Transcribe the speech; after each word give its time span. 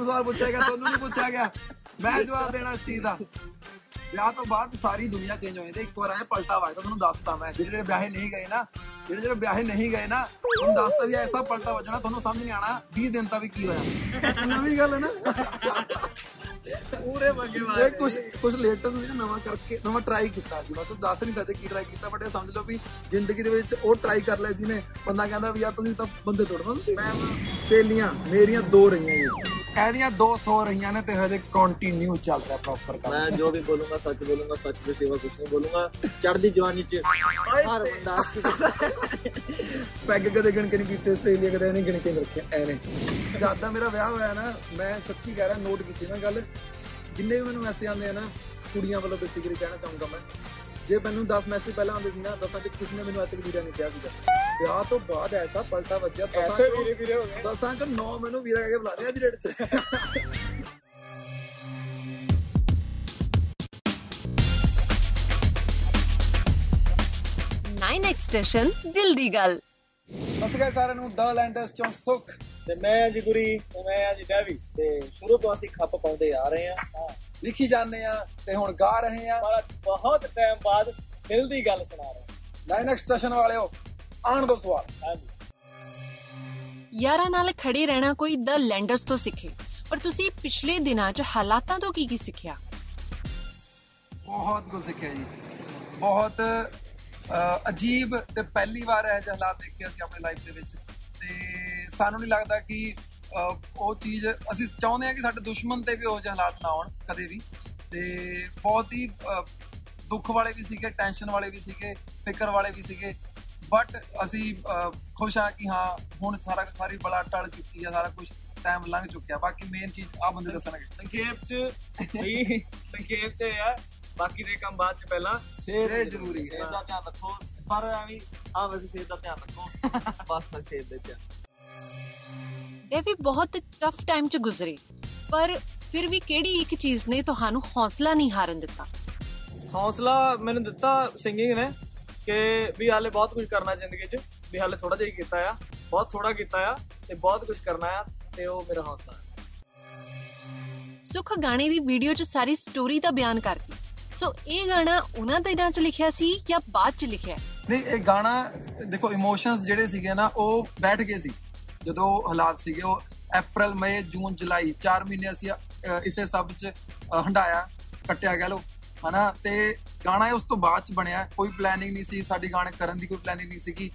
ਮੈਨੂੰ 0.00 0.12
ਸਵਾਲ 0.12 0.22
ਪੁੱਛਿਆ 0.24 0.50
ਗਿਆ 0.50 0.60
ਤੁਹਾਨੂੰ 0.60 0.88
ਨਹੀਂ 0.88 0.98
ਪੁੱਛਿਆ 0.98 1.30
ਗਿਆ। 1.30 1.50
ਮੈਂ 2.00 2.22
ਜਵਾਬ 2.24 2.50
ਦੇਣਾ 2.50 2.76
ਚੀਜ਼ 2.76 3.02
ਦਾ। 3.02 3.16
ਵਿਆਹ 4.12 4.32
ਤੋਂ 4.32 4.44
ਬਾਅਦ 4.48 4.74
ਸਾਰੀ 4.82 5.08
ਦੁਨੀਆ 5.08 5.36
ਚੇਂਜ 5.36 5.58
ਹੋ 5.58 5.64
ਜਾਂਦੀ 5.64 5.78
ਹੈ। 5.78 5.82
ਇੱਕ 5.82 5.98
ਵਾਰ 5.98 6.10
ਆਇਆ 6.10 6.24
ਪਲਟਾ 6.30 6.58
ਵੱਜਦਾ 6.58 6.80
ਤੁਹਾਨੂੰ 6.80 6.98
ਦੱਸਤਾ 6.98 7.34
ਮੈਂ। 7.36 7.52
ਜਿਹੜੇ 7.52 7.70
ਜਿਹੜੇ 7.70 7.82
ਵਿਆਹੇ 7.82 8.08
ਨਹੀਂ 8.08 8.30
ਗਏ 8.30 8.46
ਨਾ 8.50 8.64
ਜਿਹੜੇ 9.08 9.22
ਜਿਹੜੇ 9.22 9.34
ਵਿਆਹੇ 9.34 9.62
ਨਹੀਂ 9.62 9.90
ਗਏ 9.90 10.06
ਨਾ 10.06 10.24
ਤੁਹਾਨੂੰ 10.44 10.74
ਦੱਸਤਾ 10.74 11.04
ਵੀ 11.06 11.14
ਐਸਾ 11.14 11.42
ਪਲਟਾ 11.42 11.72
ਵੱਜਣਾ 11.72 11.98
ਤੁਹਾਨੂੰ 11.98 12.20
ਸਮਝ 12.22 12.42
ਨਹੀਂ 12.42 12.52
ਆਣਾ 12.52 12.80
20 12.98 13.10
ਦਿਨ 13.10 13.26
ਤੱਕ 13.26 13.40
ਵੀ 13.42 13.48
ਕੀ 13.48 13.66
ਹੋਇਆ। 13.66 14.44
ਨਵੀਂ 14.46 14.78
ਗੱਲ 14.78 14.94
ਹੈ 14.94 14.98
ਨਾ। 14.98 15.08
ਪੂਰੇ 16.96 17.30
ਬੰਗੇ 17.32 17.60
ਇਹ 17.84 17.90
ਕੁਝ 17.90 18.12
ਕੁਝ 18.42 18.54
ਲੇਟੈਸਟ 18.56 18.96
ਸੀ 18.96 19.16
ਨਵਾਂ 19.16 19.38
ਕਰਕੇ 19.38 19.78
ਨਵਾਂ 19.84 20.00
ਟਰਾਈ 20.00 20.28
ਕੀਤਾ 20.28 20.62
ਸੀ। 20.62 20.74
ਬਸ 20.74 20.92
ਦੱਸ 21.00 21.22
ਨਹੀਂ 21.22 21.34
ਸਕਦੇ 21.34 21.54
ਕੀ 21.54 21.68
ਟਰਾਈ 21.68 21.84
ਕੀਤਾ 21.84 22.08
ਬਟ 22.08 22.22
ਇਹ 22.22 22.30
ਸਮਝ 22.30 22.50
ਲਓ 22.50 22.62
ਵੀ 22.62 22.78
ਜ਼ਿੰਦਗੀ 23.10 23.42
ਦੇ 23.42 23.50
ਵਿੱਚ 23.50 23.74
ਉਹ 23.74 23.94
ਟਰਾਈ 23.94 24.20
ਕਰ 24.20 24.38
ਲਿਆ 24.38 24.52
ਜਿਹਨੇ। 24.52 24.82
ਬੰਦਾ 25.06 25.26
ਕਹਿੰਦਾ 25.26 25.50
ਵੀ 25.50 25.60
ਯਾਰ 25.60 25.72
ਤੁਸੀਂ 25.72 25.94
ਤਾਂ 25.94 26.06
ਬੰਦੇ 26.26 26.44
ਤੋੜਨਾ 26.44 26.74
ਤੁਸੀਂ। 26.74 26.96
ਸੇਲੀਆਂ 27.68 28.12
ਮੇਰੀਆਂ 28.30 28.62
ਦੋ 28.62 28.88
ਰਹੀਆਂ 28.90 29.16
ਜੀ। 29.16 29.49
ਇਹਦੀਆਂ 29.80 30.10
200 30.18 30.54
ਰਹੀਆਂ 30.66 30.92
ਨੇ 30.92 31.00
ਤੇ 31.02 31.14
ਹਜੇ 31.14 31.38
ਕੰਟੀਨਿਊ 31.52 32.16
ਚੱਲ 32.24 32.40
ਰਿਹਾ 32.46 32.56
ਪ੍ਰੋਪਰ 32.56 32.96
ਕੰਮ। 32.98 33.12
ਮੈਂ 33.12 33.30
ਜੋ 33.30 33.50
ਵੀ 33.50 33.60
ਬੋਲੂੰਗਾ 33.68 33.96
ਸੱਚ 33.98 34.22
ਬੋਲੂੰਗਾ 34.24 34.54
ਸੱਚ 34.62 34.76
ਦੇ 34.86 34.92
ਸਿਵਾ 34.98 35.16
ਕੁਝ 35.16 35.30
ਨਹੀਂ 35.38 35.46
ਬੋਲੂੰਗਾ। 35.50 35.90
ਚੜ੍ਹਦੀ 36.22 36.50
ਜਵਾਨੀ 36.50 36.82
ਚ 36.82 37.00
ਹਰ 37.66 37.84
ਬੰਦਾ 37.84 38.16
ਪੈਗ 40.06 40.28
ਕਦੇ 40.28 40.50
ਗਿਣ 40.52 40.68
ਕੇ 40.68 40.76
ਨਹੀਂ 40.76 40.86
ਪੀਤੇ 40.86 41.14
ਸੇਲੀਆਂ 41.14 41.50
ਕਦੇ 41.52 41.70
ਨਹੀਂ 41.72 41.84
ਗਿਣ 41.84 41.98
ਕੇ 41.98 42.12
ਰੱਖਿਆ 42.12 42.44
ਐਨੇ 42.60 42.76
ਜਦ 43.40 43.58
ਦਾ 43.60 43.70
ਮੇਰਾ 43.70 43.88
ਵਿਆਹ 43.88 44.10
ਹੋਇਆ 44.10 44.32
ਨਾ 44.34 44.52
ਮੈਂ 44.78 44.92
ਸੱਚੀ 45.08 45.34
ਕਹਿ 45.34 45.48
ਰਿਹਾ 45.48 45.58
ਨੋਟ 45.62 45.82
ਕੀਤੀ 45.82 46.06
ਮੈਂ 46.06 46.18
ਗੱਲ। 46.18 46.42
ਜਿੰਨੇ 47.16 47.36
ਵੀ 47.36 47.42
ਮੈਨੂੰ 47.42 47.62
ਮੈਸੇਜ 47.62 47.88
ਆਉਂਦੇ 47.88 48.08
ਆ 48.08 48.12
ਨਾ 48.12 48.20
ਕੁੜੀਆਂ 48.74 49.00
ਵੱਲੋਂ 49.00 49.18
ਬੇਸਿਕਲੀ 49.18 49.54
ਕਹਿਣਾ 49.54 49.76
ਚਾਹੂੰਗਾ 49.76 50.06
ਮੈਂ। 50.06 50.20
ਜੇ 50.86 50.98
ਮੈਨੂੰ 50.98 51.24
10 51.28 51.48
ਮੈਸੇਜ 51.48 51.74
ਪਹਿਲਾਂ 51.74 51.94
ਆਉਂਦੇ 51.94 52.10
ਸੀ 52.10 52.20
ਨਾ 52.20 52.34
ਦਸਾਂ 52.36 52.60
ਚ 52.60 52.68
ਕਿਸੇ 52.78 52.96
ਨੇ 52.96 53.02
ਮੈਨੂੰ 53.02 53.22
ਅੱਜ 53.22 53.30
ਤੱਕ 53.30 53.40
ਵੀਰਾ 53.46 53.60
ਨਹੀਂ 53.62 53.72
ਕਿਹਾ 53.72 53.88
ਸੀਗਾ। 53.90 54.10
ਵਿਆਹ 54.60 54.84
ਤੋਂ 54.90 54.98
ਬਾਅਦ 55.08 55.34
ਐਸਾ 55.34 55.62
ਪਲਟਾ 55.70 55.98
ਵੱਜਿਆ 55.98 56.26
ਦਸਾਂ 56.26 56.42
ਐਸੇ 56.42 56.68
ਵੀਰੇ 56.76 56.92
ਵੀਰੇ 56.94 57.14
ਹੋ 57.14 57.24
ਗਏ। 57.24 57.42
ਦਸਾਂ 57.44 57.74
ਚ 57.74 57.88
9 57.92 58.18
ਮੈਨੂੰ 58.22 58.42
ਵੀਰਾ 58.42 58.60
ਕਹਿ 58.60 58.70
ਕੇ 58.70 58.78
ਬੁਲਾ 58.78 58.96
ਰਿਹਾ 58.96 59.08
ਅੱਜ 59.08 59.18
ਡੇਟ 59.18 59.36
ਚ। 59.36 59.48
9x 67.80 68.16
ਸਟੇਸ਼ਨ 68.22 68.70
ਦਿਲ 68.94 69.14
ਦੀ 69.14 69.28
ਗੱਲ 69.34 69.58
ਸਤਿ 69.58 70.48
ਸ਼੍ਰੀ 70.48 70.56
ਅਕਾਲ 70.56 70.72
ਸਾਰਿਆਂ 70.72 70.94
ਨੂੰ 70.94 71.08
ਦ 71.10 71.20
ਲੈਂਡਸ 71.34 71.74
ਚੋਂ 71.74 71.90
ਸੁਖ। 71.90 72.30
ਤੇ 72.66 72.74
ਮੈਂ 72.80 73.10
ਜੀ 73.10 73.20
ਗੁਰੀ 73.20 73.44
ਤੇ 73.72 73.82
ਮੈਂ 73.82 74.04
ਆ 74.06 74.12
ਜੀ 74.14 74.22
ਡੈਵੀ। 74.28 74.54
ਤੇ 74.76 75.00
ਸ਼ੁਰੂ 75.12 75.36
ਤੋਂ 75.38 75.52
ਅਸੀਂ 75.54 75.68
ਖੱਪ 75.68 75.96
ਪਾਉਂਦੇ 75.96 76.30
ਆ 76.36 76.48
ਰਹੇ 76.48 76.68
ਆ 76.68 76.74
ਲਿਖੀ 77.44 77.66
ਜਾਂਦੇ 77.68 78.04
ਆ 78.04 78.14
ਤੇ 78.46 78.54
ਹੁਣ 78.54 78.72
ਗਾ 78.80 78.98
ਰਹੇ 79.00 79.28
ਆ। 79.30 79.40
ਬਹੁਤ 79.84 80.26
ਟਾਈਮ 80.26 80.56
ਬਾਅਦ 80.64 80.90
ਦਿਲ 81.28 81.48
ਦੀ 81.48 81.64
ਗੱਲ 81.66 81.84
ਸੁਣਾ 81.84 82.10
ਰਹੇ 82.12 82.24
ਲਾਈਨ 82.68 82.94
ਸਟੇਸ਼ਨ 82.96 83.34
ਵਾਲਿਓ 83.34 83.70
ਆਣ 84.26 84.46
ਦੋ 84.46 84.56
ਸਵਾਲ। 84.56 84.84
ਹਾਂ 85.04 85.14
ਜੀ 85.16 85.28
ਯਾਰਾਂ 86.92 87.28
ਨਾਲ 87.30 87.52
ਖੜੇ 87.58 87.84
ਰਹਿਣਾ 87.86 88.12
ਕੋਈ 88.14 88.36
ਦ 88.36 88.50
ਲੈਂਡਰਸ 88.58 89.02
ਤੋਂ 89.02 89.16
ਸਿੱਖੇ 89.16 89.48
ਪਰ 89.90 89.98
ਤੁਸੀਂ 89.98 90.30
ਪਿਛਲੇ 90.42 90.78
ਦਿਨਾਂ 90.78 91.12
'ਚ 91.12 91.22
ਹਾਲਾਤਾਂ 91.36 91.78
ਤੋਂ 91.78 91.92
ਕੀ 91.92 92.06
ਕੀ 92.06 92.16
ਸਿੱਖਿਆ? 92.16 92.56
ਬਹੁਤ 94.12 94.68
ਕੁਝ 94.70 94.84
ਸਿੱਖਿਆ 94.84 95.14
ਜੀ। 95.14 95.24
ਬਹੁਤ 95.98 96.40
ਅਜੀਬ 97.68 98.16
ਤੇ 98.34 98.42
ਪਹਿਲੀ 98.54 98.82
ਵਾਰ 98.82 99.04
ਇਹ 99.06 99.20
ਜਿਹੇ 99.20 99.30
ਹਾਲਾਤ 99.32 99.58
ਦੇਖੇ 99.62 99.86
ਅਸੀਂ 99.86 100.02
ਆਪਣੀ 100.02 100.22
ਲਾਈਫ 100.22 100.44
ਦੇ 100.44 100.50
ਵਿੱਚ। 100.50 100.74
ਤੇ 101.20 101.28
ਸਾਨੂੰ 101.98 102.20
ਨਹੀਂ 102.20 102.30
ਲੱਗਦਾ 102.30 102.58
ਕਿ 102.60 102.94
ਉਹ 103.32 103.94
ਚੀਜ਼ 103.94 104.26
ਅਸੀਂ 104.52 104.66
ਚਾਹੁੰਦੇ 104.80 105.06
ਹਾਂ 105.06 105.14
ਕਿ 105.14 105.20
ਸਾਡੇ 105.20 105.40
ਦੁਸ਼ਮਣ 105.40 105.82
ਤੇ 105.82 105.94
ਵੀ 105.96 106.04
ਉਹ 106.04 106.20
ਜਿਹੇ 106.20 106.30
ਹਾਲਾਤ 106.30 106.62
ਨਾ 106.62 106.68
ਆਉਣ 106.68 106.90
ਕਦੇ 107.08 107.26
ਵੀ। 107.26 107.40
ਤੇ 107.90 108.02
ਬਹੁਤ 108.62 108.92
ਹੀ 108.92 109.10
ਦੁੱਖ 110.08 110.30
ਵਾਲੇ 110.30 110.50
ਵੀ 110.56 110.62
ਸੀਗੇ 110.62 110.90
ਟੈਨਸ਼ਨ 110.90 111.30
ਵਾਲੇ 111.30 111.50
ਵੀ 111.50 111.60
ਸੀਗੇ 111.60 111.94
ਫਿਕਰ 112.24 112.50
ਵਾਲੇ 112.50 112.70
ਵੀ 112.70 112.82
ਸੀਗੇ। 112.82 113.14
ਬਟ 113.70 113.96
ਅਸੀਂ 114.24 114.54
ਖੁਸ਼ 115.16 115.38
ਹਾਂ 115.38 115.50
ਕਿ 115.52 115.68
ਹਾਂ 115.68 115.86
ਹੁਣ 116.22 116.38
ਸਾਰਾ 116.38 116.64
ਸਾਰੀ 116.78 116.96
ਬਲਾ 116.96 117.22
ਟਲ 117.22 117.48
ਚੁੱਕੀ 117.50 117.84
ਹੈ 117.84 117.90
ਸਾਰਾ 117.90 118.08
ਕੁਝ 118.08 118.28
ਟਾਈਮ 118.62 118.82
ਲੰਘ 118.88 119.06
ਚੁੱਕਿਆ। 119.06 119.38
ਬਾਕੀ 119.38 119.68
ਮੇਨ 119.70 119.86
ਚੀਜ਼ 119.86 120.08
ਆ 120.22 120.30
ਬੰਦੇ 120.30 120.52
ਦੱਸਣਗੇ 120.52 120.84
ਸੰਖੇਪ 120.90 121.44
ਚ 121.44 121.52
ਵੀ 122.22 122.58
ਸੰਖੇਪ 122.86 123.34
ਚ 123.34 123.42
ਆ 123.42 123.76
ਬਾਕੀ 124.18 124.42
ਦੇ 124.42 124.54
ਕੰਮ 124.60 124.76
ਬਾਅਦ 124.76 124.98
ਚ 124.98 125.06
ਪਹਿਲਾਂ 125.10 125.38
ਸਿਹਤ 125.60 126.08
ਜ਼ਰੂਰੀ 126.08 126.40
ਹੈ। 126.40 126.58
ਸਿਹਤ 126.58 126.70
ਦਾ 126.70 126.82
ਧਿਆਨ 126.82 127.02
ਰੱਖੋ। 127.06 127.36
ਪਰ 127.70 127.88
ਐਵੇਂ 127.88 128.20
ਆ 128.56 128.66
ਵੈਸੇ 128.66 128.86
ਸਿਹਤ 128.88 129.06
ਦਾ 129.08 129.16
ਧਿਆਨ 129.16 129.38
ਰੱਖੋ। 129.38 129.68
ਬਸ 130.30 130.44
ਬਸ 130.54 130.68
ਸਿਹਤ 130.68 130.86
ਦੇ 130.86 130.98
ਧਿਆਨ। 130.98 131.20
ਇਹ 132.92 133.02
ਵੀ 133.02 133.14
ਬਹੁਤ 133.22 133.56
ਟਫ 133.80 134.04
ਟਾਈਮ 134.06 134.28
'ਚ 134.28 134.36
ਗੁਜ਼ਰੇ। 134.36 134.76
ਪਰ 135.30 135.56
ਫਿਰ 135.92 136.06
ਵੀ 136.08 136.20
ਕਿਹੜੀ 136.20 136.54
ਇੱਕ 136.60 136.74
ਚੀਜ਼ 136.74 137.08
ਨੇ 137.08 137.20
ਤੁਹਾਨੂੰ 137.22 137.62
ਹੌਸਲਾ 137.76 138.14
ਨਹੀਂ 138.14 138.30
ਹਾਰਨ 138.30 138.60
ਦਿੱਤਾ? 138.60 138.86
ਹੌਸਲਾ 139.74 140.36
ਮੈਨੂੰ 140.36 140.62
ਦਿੱਤਾ 140.62 140.92
ਸਿੰਗਿੰਗ 141.16 141.52
ਨੇ 141.58 141.70
ਕਿ 142.26 142.72
ਵੀ 142.78 142.90
ਹਾਲੇ 142.90 143.10
ਬਹੁਤ 143.10 143.34
ਕੁਝ 143.34 143.44
ਕਰਨਾ 143.44 143.74
ਜ਼ਿੰਦਗੀ 143.74 144.06
'ਚ 144.06 144.16
ਵੀ 144.52 144.58
ਹਾਲੇ 144.58 144.76
ਥੋੜਾ 144.76 144.96
ਜਿਹਾ 144.96 145.06
ਹੀ 145.06 145.12
ਕੀਤਾ 145.16 145.38
ਆ 145.50 145.56
ਬਹੁਤ 145.90 146.10
ਥੋੜਾ 146.12 146.32
ਕੀਤਾ 146.32 146.58
ਆ 146.66 146.76
ਤੇ 147.08 147.14
ਬਹੁਤ 147.14 147.44
ਕੁਝ 147.44 147.58
ਕਰਨਾ 147.58 147.88
ਆ 147.98 148.04
ਤੇ 148.36 148.46
ਉਹ 148.46 148.64
ਮੇਰਾ 148.68 148.82
ਹੌਸਲਾ 148.82 149.16
ਹੈ 149.18 149.28
ਸੁਖ 151.04 151.32
ਗਾਣੇ 151.38 151.68
ਦੀ 151.68 151.78
ਵੀਡੀਓ 151.78 152.14
'ਚ 152.14 152.22
ਸਾਰੀ 152.22 152.54
ਸਟੋਰੀ 152.54 152.98
ਤਾਂ 153.00 153.12
ਬਿਆਨ 153.12 153.40
ਕਰਤੀ। 153.40 153.72
ਸੋ 154.16 154.32
ਇਹ 154.46 154.66
ਗਾਣਾ 154.68 155.00
ਉਹਨਾਂ 155.18 155.40
ਦਿਨਾਂ 155.40 155.70
'ਚ 155.70 155.80
ਲਿਖਿਆ 155.80 156.10
ਸੀ 156.10 156.32
ਜਾਂ 156.48 156.60
ਬਾਅਦ 156.70 156.94
'ਚ 156.98 157.04
ਲਿਖਿਆ? 157.04 157.36
ਨਹੀਂ 157.70 157.82
ਇਹ 157.84 157.98
ਗਾਣਾ 157.98 158.42
ਦੇਖੋ 158.86 159.10
ਇਮੋਸ਼ਨਸ 159.12 159.60
ਜਿਹੜੇ 159.60 159.86
ਸੀਗੇ 159.86 160.14
ਨਾ 160.14 160.26
ਉਹ 160.36 160.66
ਬੈਠ 160.80 161.02
ਗਏ 161.02 161.18
ਸੀ। 161.18 161.30
ਜਦੋਂ 161.84 162.28
ਹਾਲਾਤ 162.28 162.58
ਸੀਗੇ 162.58 162.82
ਉਹ 162.82 163.00
April 163.38 163.74
ਮਈ 163.74 164.02
ਜੂਨ 164.02 164.34
ਜੁਲਾਈ 164.34 164.74
4 164.82 165.04
ਮਹੀਨੇ 165.04 165.30
ਅਸੀਂ 165.30 165.50
ਅਹ, 165.50 166.00
ਇਸੇ 166.04 166.26
ਸਭ 166.26 166.50
ਚ 166.58 166.66
ਅਹ, 166.66 167.22
ਹੰਡਾਇਆ 167.22 167.68
ਕੱਟਿਆ 168.08 168.36
ਗਿਆ 168.36 168.48
ਲੋ 168.48 168.62
ਹਨਾ? 169.08 169.34
ਤੇ 169.44 169.76
ਗਾਣਾ 170.06 170.28
ਇਹ 170.28 170.32
ਉਸ 170.32 170.42
ਤੋਂ 170.42 170.56
ਬਾਅਦ 170.56 170.82
ਚ 170.84 170.92
ਬਣਿਆ। 170.92 171.28
ਕੋਈ 171.36 171.48
ਪਲੈਨਿੰਗ 171.48 171.92
ਨਹੀਂ 171.94 172.04
ਸੀ 172.04 172.22
ਸਾਡੀ 172.22 172.52
ਗਾਣੇ 172.52 172.70
ਕਰਨ 172.78 172.96
ਦੀ 172.96 173.06
ਕੋਈ 173.06 173.18
ਪਲੈਨਿੰਗ 173.18 173.48
ਨਹੀਂ 173.48 173.60
ਸੀਗੀ। 173.60 173.90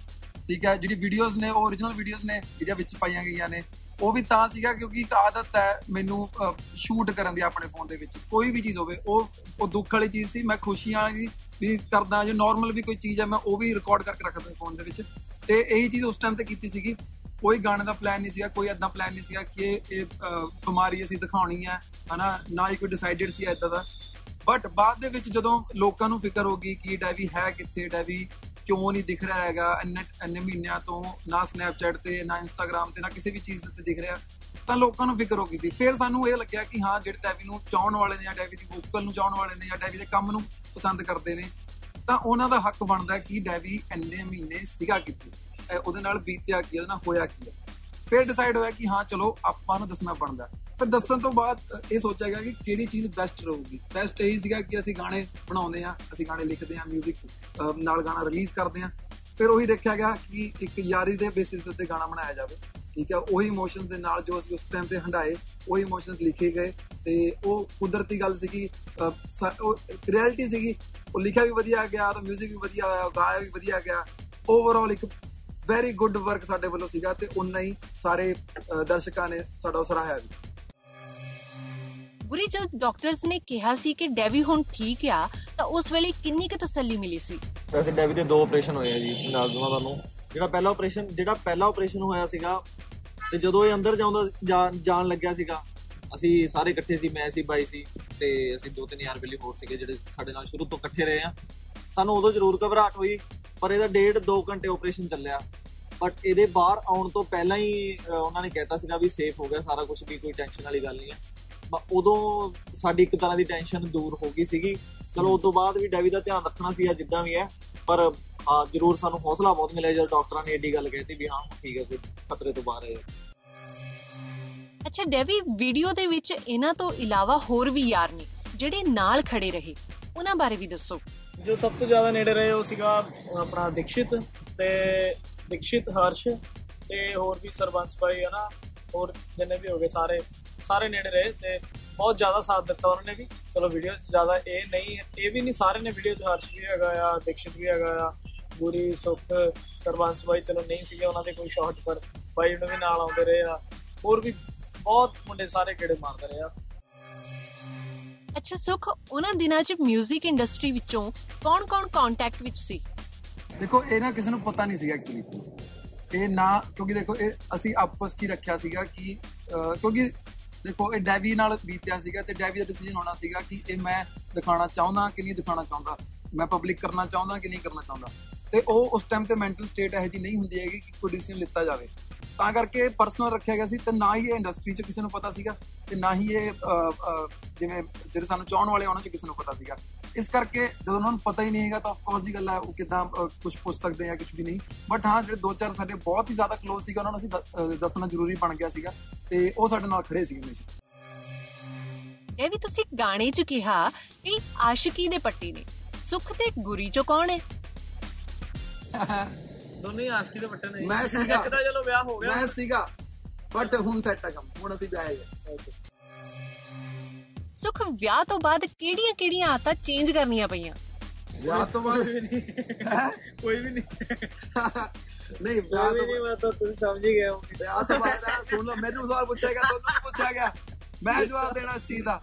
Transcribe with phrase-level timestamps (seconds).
[0.46, 0.76] ਠੀਕ ਹੈ?
[0.76, 3.62] ਜਿਹੜੀ ਵੀਡੀਓਜ਼ ਨੇ ਉਹ origignal ਵੀਡੀਓਜ਼ ਨੇ ਜਿਹੜੀਆਂ ਵਿੱਚ ਪਾਈਆਂ ਗਈਆਂ ਨੇ।
[4.00, 6.28] ਉਹ ਵੀ ਤਾਂ ਸੀਗਾ ਕਿਉਂਕਿ ਇੱਕ ਆਦਤ ਹੈ ਮੈਨੂੰ
[6.74, 9.28] ਸ਼ੂਟ ਕਰਨ ਦੀ ਆਪਣੇ ਫੋਨ ਦੇ ਵਿੱਚ। ਕੋਈ ਵੀ ਚੀਜ਼ ਹੋਵੇ ਉਹ
[9.60, 11.28] ਉਹ ਦੁੱਖ ਵਾਲੀ ਚੀਜ਼ ਸੀ ਮੈਂ ਖੁਸ਼ੀਆਂ ਦੀ
[11.60, 14.76] ਵੀ ਕਰਦਾ। ਜੋ ਨਾਰਮਲ ਵੀ ਕੋਈ ਚੀਜ਼ ਹੈ ਮੈਂ ਉਹ ਵੀ ਰਿਕਾਰਡ ਕਰਕੇ ਰੱਖਦਾ ਫੋਨ
[14.76, 15.02] ਦੇ ਵਿੱਚ।
[15.46, 16.96] ਤੇ ਇਹੀ ਚੀਜ਼ ਉਸ ਟਾਈਮ ਤੇ ਕੀਤੀ ਸੀਗੀ।
[17.46, 20.46] ਕੋਈ ਗਾਣੇ ਦਾ ਪਲਾਨ ਨਹੀਂ ਸੀਗਾ ਕੋਈ ਐਦਾਂ ਪਲਾਨ ਨਹੀਂ ਸੀਗਾ ਕਿ ਇਹ- ਇਹ ਅਹ,
[20.46, 21.82] ਬਿਮਾਰੀ ਅਸੀਂ ਦਿਖਾਉਣੀ ਹੈ
[22.14, 22.40] ਹਨਾ?
[22.52, 23.84] ਨਾ ਹੀ ਕੋਈ ਡਿਸਾਈਡਡ ਸੀ ਐਦਾਂ ਦਾ।
[24.46, 28.28] ਬਟ ਬਾਅਦ ਦੇ ਵਿੱਚ ਜਦੋਂ ਲੋਕਾਂ ਨੂੰ ਫਿਕਰ ਹੋ ਗਈ ਕਿ ਡੈਵੀ ਹੈ ਕਿੱਥੇ ਡੈਵੀ
[28.66, 33.00] ਕਿਉਂ ਨਹੀਂ ਦਿਖ ਰਿਹਾ ਹੈਗਾ ਇੰਨੇ ਇੰਨੇ ਮਹੀਨਿਆਂ ਤੋਂ ਨਾ ਸਨੈਪਚੈਟ ਤੇ ਨਾ ਇੰਸਟਾਗ੍ਰam ਤੇ
[33.00, 34.16] ਨਾ ਕਿਸੇ ਵੀ ਚੀਜ਼ ਤੇ ਦਿਖ ਰਿਹਾ
[34.66, 37.44] ਤਾਂ ਲੋਕਾਂ ਨੂੰ ਫਿਕਰ ਹੋ ਗਈ ਸੀ। ਫਿਰ ਸਾਨੂੰ ਇਹ ਲੱਗਿਆ ਕਿ ਹਾਂ ਜਿਹੜੇ ਡੈਵੀ
[37.44, 40.04] ਨੂੰ ਚਾਹਣ ਵਾਲੇ ਨੇ ਜਾਂ ਡੈਵੀ ਦੀ ਵੋਕਲ ਨੂੰ ਚਾਹਣ ਵਾਲੇ ਨੇ ਜਾਂ ਡੈਵੀ ਦੇ
[40.04, 40.42] ਕੰਮ ਨੂੰ
[40.74, 41.48] ਪਸੰਦ ਕਰਦੇ ਨੇ
[42.06, 45.45] ਤਾਂ ਉਹਨਾਂ ਦਾ ਹੱਕ ਬਣਦਾ ਹੈ ਕਿ ਡੈਵੀ ਇੰਨੇ ਮਹੀਨੇ ਸੀਗਾ ਕਿੱਥੇ। ਇਹ
[45.77, 47.53] ਉਹਦੇ ਨਾਲ ਬੀਤਿਆ ਕੀ ਉਹਦੇ ਨਾਲ ਹੋਇਆ ਕੀ ਹੈ
[48.09, 50.47] ਫਿਰ ਡਿਸਾਈਡ ਹੋਇਆ ਕਿ ਹਾਂ ਚਲੋ ਆਪਾਂ ਨੂੰ ਦੱਸਣਾ ਬਣਦਾ
[50.79, 54.39] ਫਿਰ ਦੱਸਣ ਤੋਂ ਬਾਅਦ ਅ, ਇਹ ਸੋਚਿਆ ਗਿਆ ਕਿ ਕਿਹੜੀ ਚੀਜ਼ ਬੈਸਟ ਰਹੂਗੀ ਬੈਸਟ ਇਹੀ
[54.39, 58.81] ਸੀਗਾ ਕਿ ਅਸੀਂ ਗਾਣੇ ਬਣਾਉਂਦੇ ਆ ਅਸੀਂ ਗਾਣੇ ਲਿਖਦੇ ਆ 뮤직 ਨਾਲ ਗਾਣਾ ਰਿਲੀਜ਼ ਕਰਦੇ
[58.81, 58.89] ਆ
[59.37, 62.55] ਫਿਰ ਉਹੀ ਦੇਖਿਆ ਗਿਆ ਕਿ ਇੱਕ ਯਾਰੀ ਦੇ ਬੇਸਿਸ ਤੇ ਉੱਤੇ ਗਾਣਾ ਬਣਾਇਆ ਜਾਵੇ
[62.95, 65.35] ਠੀਕ ਹੈ ਉਹੀ ਇਮੋਸ਼ਨਸ ਦੇ ਨਾਲ ਜੋ ਅਸੀਂ ਉਸ ਟਾਈਮ ਤੇ ਹੰਡਾਏ
[65.67, 66.71] ਉਹੀ ਇਮੋਸ਼ਨਸ ਲਿਖੇ ਗਏ
[67.05, 67.13] ਤੇ
[67.45, 69.75] ਉਹ ਕੁਦਰਤੀ ਗੱਲ ਸੀਗੀ ਅ, ਸਾ- ਉਹ
[70.09, 70.75] ਰਿਐਲਿਟੀ ਸੀਗੀ
[71.15, 74.03] ਉਹ ਲਿਖਿਆ ਵੀ ਵਧੀਆ ਗਿਆ ਤਾਂ 뮤직 ਵੀ ਵਧੀਆ ਹੋਇਆ ਗਾਇਆ ਵੀ ਵਧੀਆ ਗਿਆ
[74.49, 75.05] ਓਵਰਆਲ ਇੱਕ
[75.68, 78.34] ਵੈਰੀ ਗੁੱਡ ਵਰਕ ਸਾਡੇ ਵੱਲੋਂ ਸੀਗਾ ਤੇ ਉਨਾ ਹੀ ਸਾਰੇ
[78.88, 80.28] ਦਰਸ਼ਕਾਂ ਨੇ ਸਾਡਾ ਸਰਾਹਿਆ ਵੀ।
[82.28, 85.26] ਗੁਰੀ ਜਦ ਡਾਕਟਰਸ ਨੇ ਕਿਹਾ ਸੀ ਕਿ ਡੈਵੀ ਹੁਣ ਠੀਕ ਆ
[85.58, 87.38] ਤਾਂ ਉਸ ਵੇਲੇ ਕਿੰਨੀ ਕੁ ਤਸੱਲੀ ਮਿਲੀ ਸੀ?
[87.72, 89.96] ਵੈਸੇ ਡੈਵੀ ਦੇ ਦੋ ਆਪਰੇਸ਼ਨ ਹੋਏ ਆ ਜੀ ਨਾਲ ਦਵਾਂ ਤੁਹਾਨੂੰ
[90.32, 92.60] ਜਿਹੜਾ ਪਹਿਲਾ ਆਪਰੇਸ਼ਨ ਜਿਹੜਾ ਪਹਿਲਾ ਆਪਰੇਸ਼ਨ ਹੋਇਆ ਸੀਗਾ
[93.30, 95.62] ਤੇ ਜਦੋਂ ਇਹ ਅੰਦਰ ਜਾਉਂਦਾ ਜਾਣ- ਜਾਣ ਲੱਗਿਆ ਸੀਗਾ
[96.14, 97.84] ਅਸੀਂ ਸਾਰੇ ਇਕੱਠੇ ਸੀ ਮੈਂ ਸੀ ਬਾਈ ਸੀ
[98.20, 101.20] ਤੇ ਅਸੀਂ ਦੋ ਤਿੰਨ ਯਾਰ ਬੇਲੀ ਹੋਰ ਸੀਗੇ ਜਿਹੜੇ ਸਾਡੇ ਨਾਲ ਸ਼ੁਰੂ ਤੋਂ ਇਕੱਠੇ ਰਹੇ
[101.22, 101.32] ਆ।
[101.94, 103.18] ਸਾਨੂੰ ਉਦੋਂ ਜ਼ਰੂਰ ਘਬਰਾਹਟ ਹੋਈ
[103.60, 105.40] ਪਰ ਇਹਦਾ ਡੇਢ 2 ਘੰਟੇ ਆਪਰੇਸ਼ਨ ਚੱਲਿਆ।
[106.00, 109.44] ਬਟ ਇਹਦੇ ਬਾਹਰ ਆਉਣ ਤੋਂ ਪਹਿਲਾਂ ਹੀ ਅਹ, ਉਹਨਾਂ ਨੇ ਕਹਿਤਾ ਸੀਗਾ ਵੀ ਸੇਫ ਹੋ
[109.44, 111.16] ਗਿਆ ਸਾਰਾ ਕੁਝ ਵੀ ਕੋਈ ਟੈਨਸ਼ਨ ਵਾਲੀ ਗੱਲ ਨਹੀਂ ਹੈ।
[111.70, 114.74] ਬ- ਉਦੋਂ ਸਾਡੀ ਇੱਕ ਤਰ੍ਹਾਂ ਦੀ ਟੈਨਸ਼ਨ ਦੂਰ ਹੋ ਗਈ ਸੀਗੀ।
[115.14, 117.50] ਚਲੋ ਉਸ ਤੋਂ ਬਾਅਦ ਵੀ ਡੈਵੀ ਦਾ ਧਿਆਨ ਰੱਖਣਾ ਸੀ ਜਿੱਦਾਂ ਵੀ ਹੈ।
[117.86, 118.12] ਪਰ
[118.50, 121.78] ਹਾਂ ਜ਼ਰੂਰ ਸਾਨੂੰ ਹੌਸਲਾ ਬਹੁਤ ਮਿਲਿਆ ਜਦੋਂ ਡਾਕਟਰਾਂ ਨੇ ਏਡੀ ਗੱਲ ਕਹਿਤੀ ਵੀ ਹਾਂ ਠੀਕ
[121.78, 121.98] ਹੈ ਕੋਈ
[122.30, 122.96] ਖਤਰੇ ਤੋਂ ਬਾਹਰ ਹੈ।
[124.86, 128.24] ਅੱਛਾ ਡੈਵੀ ਵੀਡੀਓ ਦੇ ਵਿੱਚ ਇਹਨਾਂ ਤੋਂ ਇਲਾਵਾ ਹੋਰ ਵੀ ਯਾਰ ਨੇ
[128.56, 129.74] ਜਿਹੜੇ ਨਾਲ ਖੜੇ ਰਹੇ।
[130.16, 131.00] ਉਹਨਾਂ ਬਾਰੇ ਵੀ ਦੱਸੋ।
[131.46, 132.90] ਜੋ ਸਭ ਤੋਂ ਜ਼ਿਆਦਾ ਨੇੜੇ ਰਹੇ ਉਹ ਸੀਗਾ
[133.40, 134.14] ਆਪਣਾ ਦੀਕਸ਼ਿਤ
[134.58, 134.68] ਤੇ
[135.50, 136.26] ਦੀਕਸ਼ਿਤ ਹਰਸ਼
[136.88, 138.48] ਤੇ ਹੋਰ ਵੀ ਸਰਬੰਸ ਭਾਈ ਹੈ ਨਾ
[138.94, 140.18] ਹੋਰ ਜਿੰਨੇ ਵੀ ਹੋਗੇ ਸਾਰੇ
[140.64, 141.58] ਸਾਰੇ ਨੇੜੇ ਰਹੇ ਤੇ
[141.96, 145.40] ਬਹੁਤ ਜ਼ਿਆਦਾ ਸਾਥ ਦਿੱਤਾ ਉਹਨਾਂ ਨੇ ਵੀ। ਚਲੋ ਵੀਡੀਓ 'ਚ ਜ਼ਿਆਦਾ ਇਹ ਨਹੀਂ, ਇਹ ਵੀ
[145.40, 148.12] ਨਹੀਂ ਸਾਰੇ ਨੇ ਵੀਡੀਓ 'ਚ ਹਰਸ਼ ਵੀ ਹੈਗਾ ਆ, ਦੀਕਸ਼ਿਤ ਵੀ ਹੈਗਾ ਆ
[148.58, 149.20] ਗੁਰੀ ਸੁਖ
[149.84, 152.00] ਸਰਬੰਸ ਭਾਈ ਚਲੋ ਨਹੀਂ ਸੀਗੇ ਉਹਨਾਂ ਦੇ ਕੋਈ ਸ਼ਾਟ ਪਰ
[152.36, 153.58] ਭਾਈ ਨੂੰ ਵੀ ਨਾਲ ਆਉਂਦੇ ਰਹੇ ਆ,
[154.04, 154.32] ਹੋਰ ਵੀ
[154.82, 156.50] ਬਹੁਤ ਮੁੰਡੇ ਸਾਰੇ ਕਿਹੜੇ ਮਾਰਦੇ ਰਹੇ ਆ।
[158.36, 161.12] ਅੱਛਾ ਸੁਖ ਉਹਨਾਂ ਦਿਨਾਂ 'ਚ 뮤직 ਇੰਡਸਟਰੀ ਵਿੱਚੋਂ
[161.44, 162.80] ਕੌਣ-ਕੌਣ ਕੰਟੈਕਟ ਵਿੱਚ ਸੀ?
[163.60, 165.22] ਦੇਖੋ ਇਹ ਨਾ ਕਿਸੇ ਨੂੰ ਪਤਾ ਨਹੀਂ ਸੀਗਾ ਐਕਚੁਅਲੀ
[166.14, 170.10] ਇਹ ਨਾ ਕਿਉਂਕਿ ਦੇਖੋ ਇਹ ਅਸੀਂ ਆਪਸ 'ਚ ਹੀ ਰੱਖਿਆ ਸੀਗਾ ਕਿ ਅਹ, ਕਿਉਂਕਿ
[170.64, 174.04] ਦੇਖੋ ਇਹ ਡੈਵੀ ਨਾਲ ਬੀਤਿਆ ਸੀਗਾ ਤੇ ਡੈਵੀ ਦਾ ਡਿਸੀਜਨ ਹੋਣਾ ਸੀਗਾ ਕਿ ਇਹ ਮੈਂ
[174.34, 175.98] ਦਿਖਾਉਣਾ ਚਾਹੁੰਦਾ ਕਿ ਨਹੀਂ ਦਿਖਾਉਣਾ ਚਾਹੁੰਦਾ।
[176.34, 178.08] ਮੈਂ ਪਬਲਿਕ ਕਰਨਾ ਚਾਹੁੰਦਾ ਕਿ ਨਹੀਂ ਕਰਨਾ ਚਾਹੁੰਦਾ।
[178.52, 181.38] ਤੇ ਉਹ ਉਸ ਟਾਈਮ ਤੇ ਮੈਂਟਲ ਸਟੇਟ ਇਹੋ ਜਿਹੀ ਨਹੀਂ ਹੁੰਦੀ ਹੈਗੀ ਕਿ ਕੋਈ ਡਿਸੀਜਨ
[181.38, 181.88] ਲਿੱਤਾ ਜਾਵੇ।
[182.38, 185.30] ਤਾਂ ਕਰਕੇ ਪਰਸਨਲ ਰੱਖਿਆ ਗਿਆ ਸੀ ਤੇ ਨਾ ਹੀ ਇਹ ਇੰਡਸਟਰੀ 'ਚ ਕਿਸੇ ਨੂੰ ਪਤਾ
[185.30, 185.54] ਸੀਗਾ
[185.90, 186.50] ਤੇ ਨਾ ਹੀ ਇਹ
[187.58, 189.76] ਜਿਵੇਂ ਜਿਹੜੇ ਸਾਨੂੰ ਚਾਹਣ ਵਾਲੇ ਉਹਨਾਂ 'ਚ ਕਿਸੇ ਨੂੰ ਪਤਾ ਸੀਗਾ।
[190.16, 192.58] ਇਸ ਕਰਕੇ ਜਦੋਂ ਉਹਨਾਂ ਨੂੰ ਪਤਾ ਹੀ ਨਹੀਂ ਹੈਗਾ ਤਾਂ ਆਫ ਕੋਰਸ ਦੀ ਗੱਲ ਹੈ
[192.58, 193.04] ਉਹ ਕਿਦਾਂ
[193.42, 194.58] ਕੁਝ ਪੁੱਛ ਸਕਦੇ ਆ ਕੁਝ ਵੀ ਨਹੀਂ।
[194.90, 198.06] ਬਟ ਹਾਂ ਜਿਹੜੇ ਦੋ ਚਾਰ ਸਾਡੇ ਬਹੁਤ ਹੀ ਜ਼ਿਆਦਾ ਕਲੋਜ਼ ਸੀਗਾ ਉਹਨਾਂ ਨੂੰ ਅਸੀਂ ਦੱਸਣਾ
[198.06, 198.92] ਜ਼ਰੂਰੀ ਬਣ ਗਿਆ ਸੀਗਾ
[199.30, 200.64] ਤੇ ਉਹ ਸਾਡੇ ਨਾਲ ਖੜੇ ਸੀਗੇ ਹਮੇਸ਼ਾ।
[202.38, 203.88] ਇਹ ਵੀ ਤੁਸੀਂ ਗਾਣੇ 'ਚ ਕਿਹਾ
[204.24, 205.64] ਕਿ ਆਸ਼ਿਕੀ ਦੇ ਪੱਟੀ ਨੇ।
[206.02, 207.38] ਸੁਖ ਤੇ ਗੁਰੀ 'ਚੋਂ ਕੌਣ ਹੈ?
[209.82, 212.46] ਦੋਨੇ ਹੀ ਆਸ਼ਕੀ ਦੇ ਵੱਟੇ ਨੇ ਮੈਂ ਸੀਗਾ। ਇੱਕ ਤਾਂ ਚਲੋ ਵਿਆਹ ਹੋ ਗਿਆ। ਮੈਂ
[212.46, 212.88] ਸੀਗਾ
[213.54, 215.56] ਬਟ ਹੁਣ ਸੈੱਟ ਆ ਕੰਮ ਹੁਣ ਅਸੀਂ ਵਿਆਹੇ ਗਏ
[217.56, 220.74] ਸੁਖ ਵਿਆਹ ਤੋਂ ਬਾਅਦ ਕਿਹੜੀਆਂ-ਕਿਹੜੀਆਂ ਆਦਤਾਂ ਚੇਂਜ ਕਰਨੀਆਂ ਪਈਆਂ?
[221.40, 223.10] ਵਿਆਹ ਤੋਂ ਬਾਅਦ ਹੈਂ?
[223.42, 223.82] ਕੋਈ ਵੀ ਨਹੀਂ।
[225.42, 228.42] ਨਹੀਂ ਵਿਆਹ ਤੋਂ ਨਹੀਂ ਮੈਂ ਤਾਂ ਤੁਸੀਂ ਸਮਝ ਹੀ ਗਏ ਹੋ ਵਿਆਹ ਤੋਂ ਬਾਅਦ ਨਾ
[228.42, 230.54] ਸੁਣ ਲਓ ਮੈਨੂੰ ਸਵਾਲ ਪੁੱਛਿਆ ਗਿਆ ਤੁਹਾਨੂੰ ਨਹੀਂ ਪੁੱਛਿਆ ਗਿਆ।
[231.02, 232.20] ਮੈਂ ਜਵਾਬ ਦੇਣਾ ਇਸ ਚੀਜ਼ ਦਾ।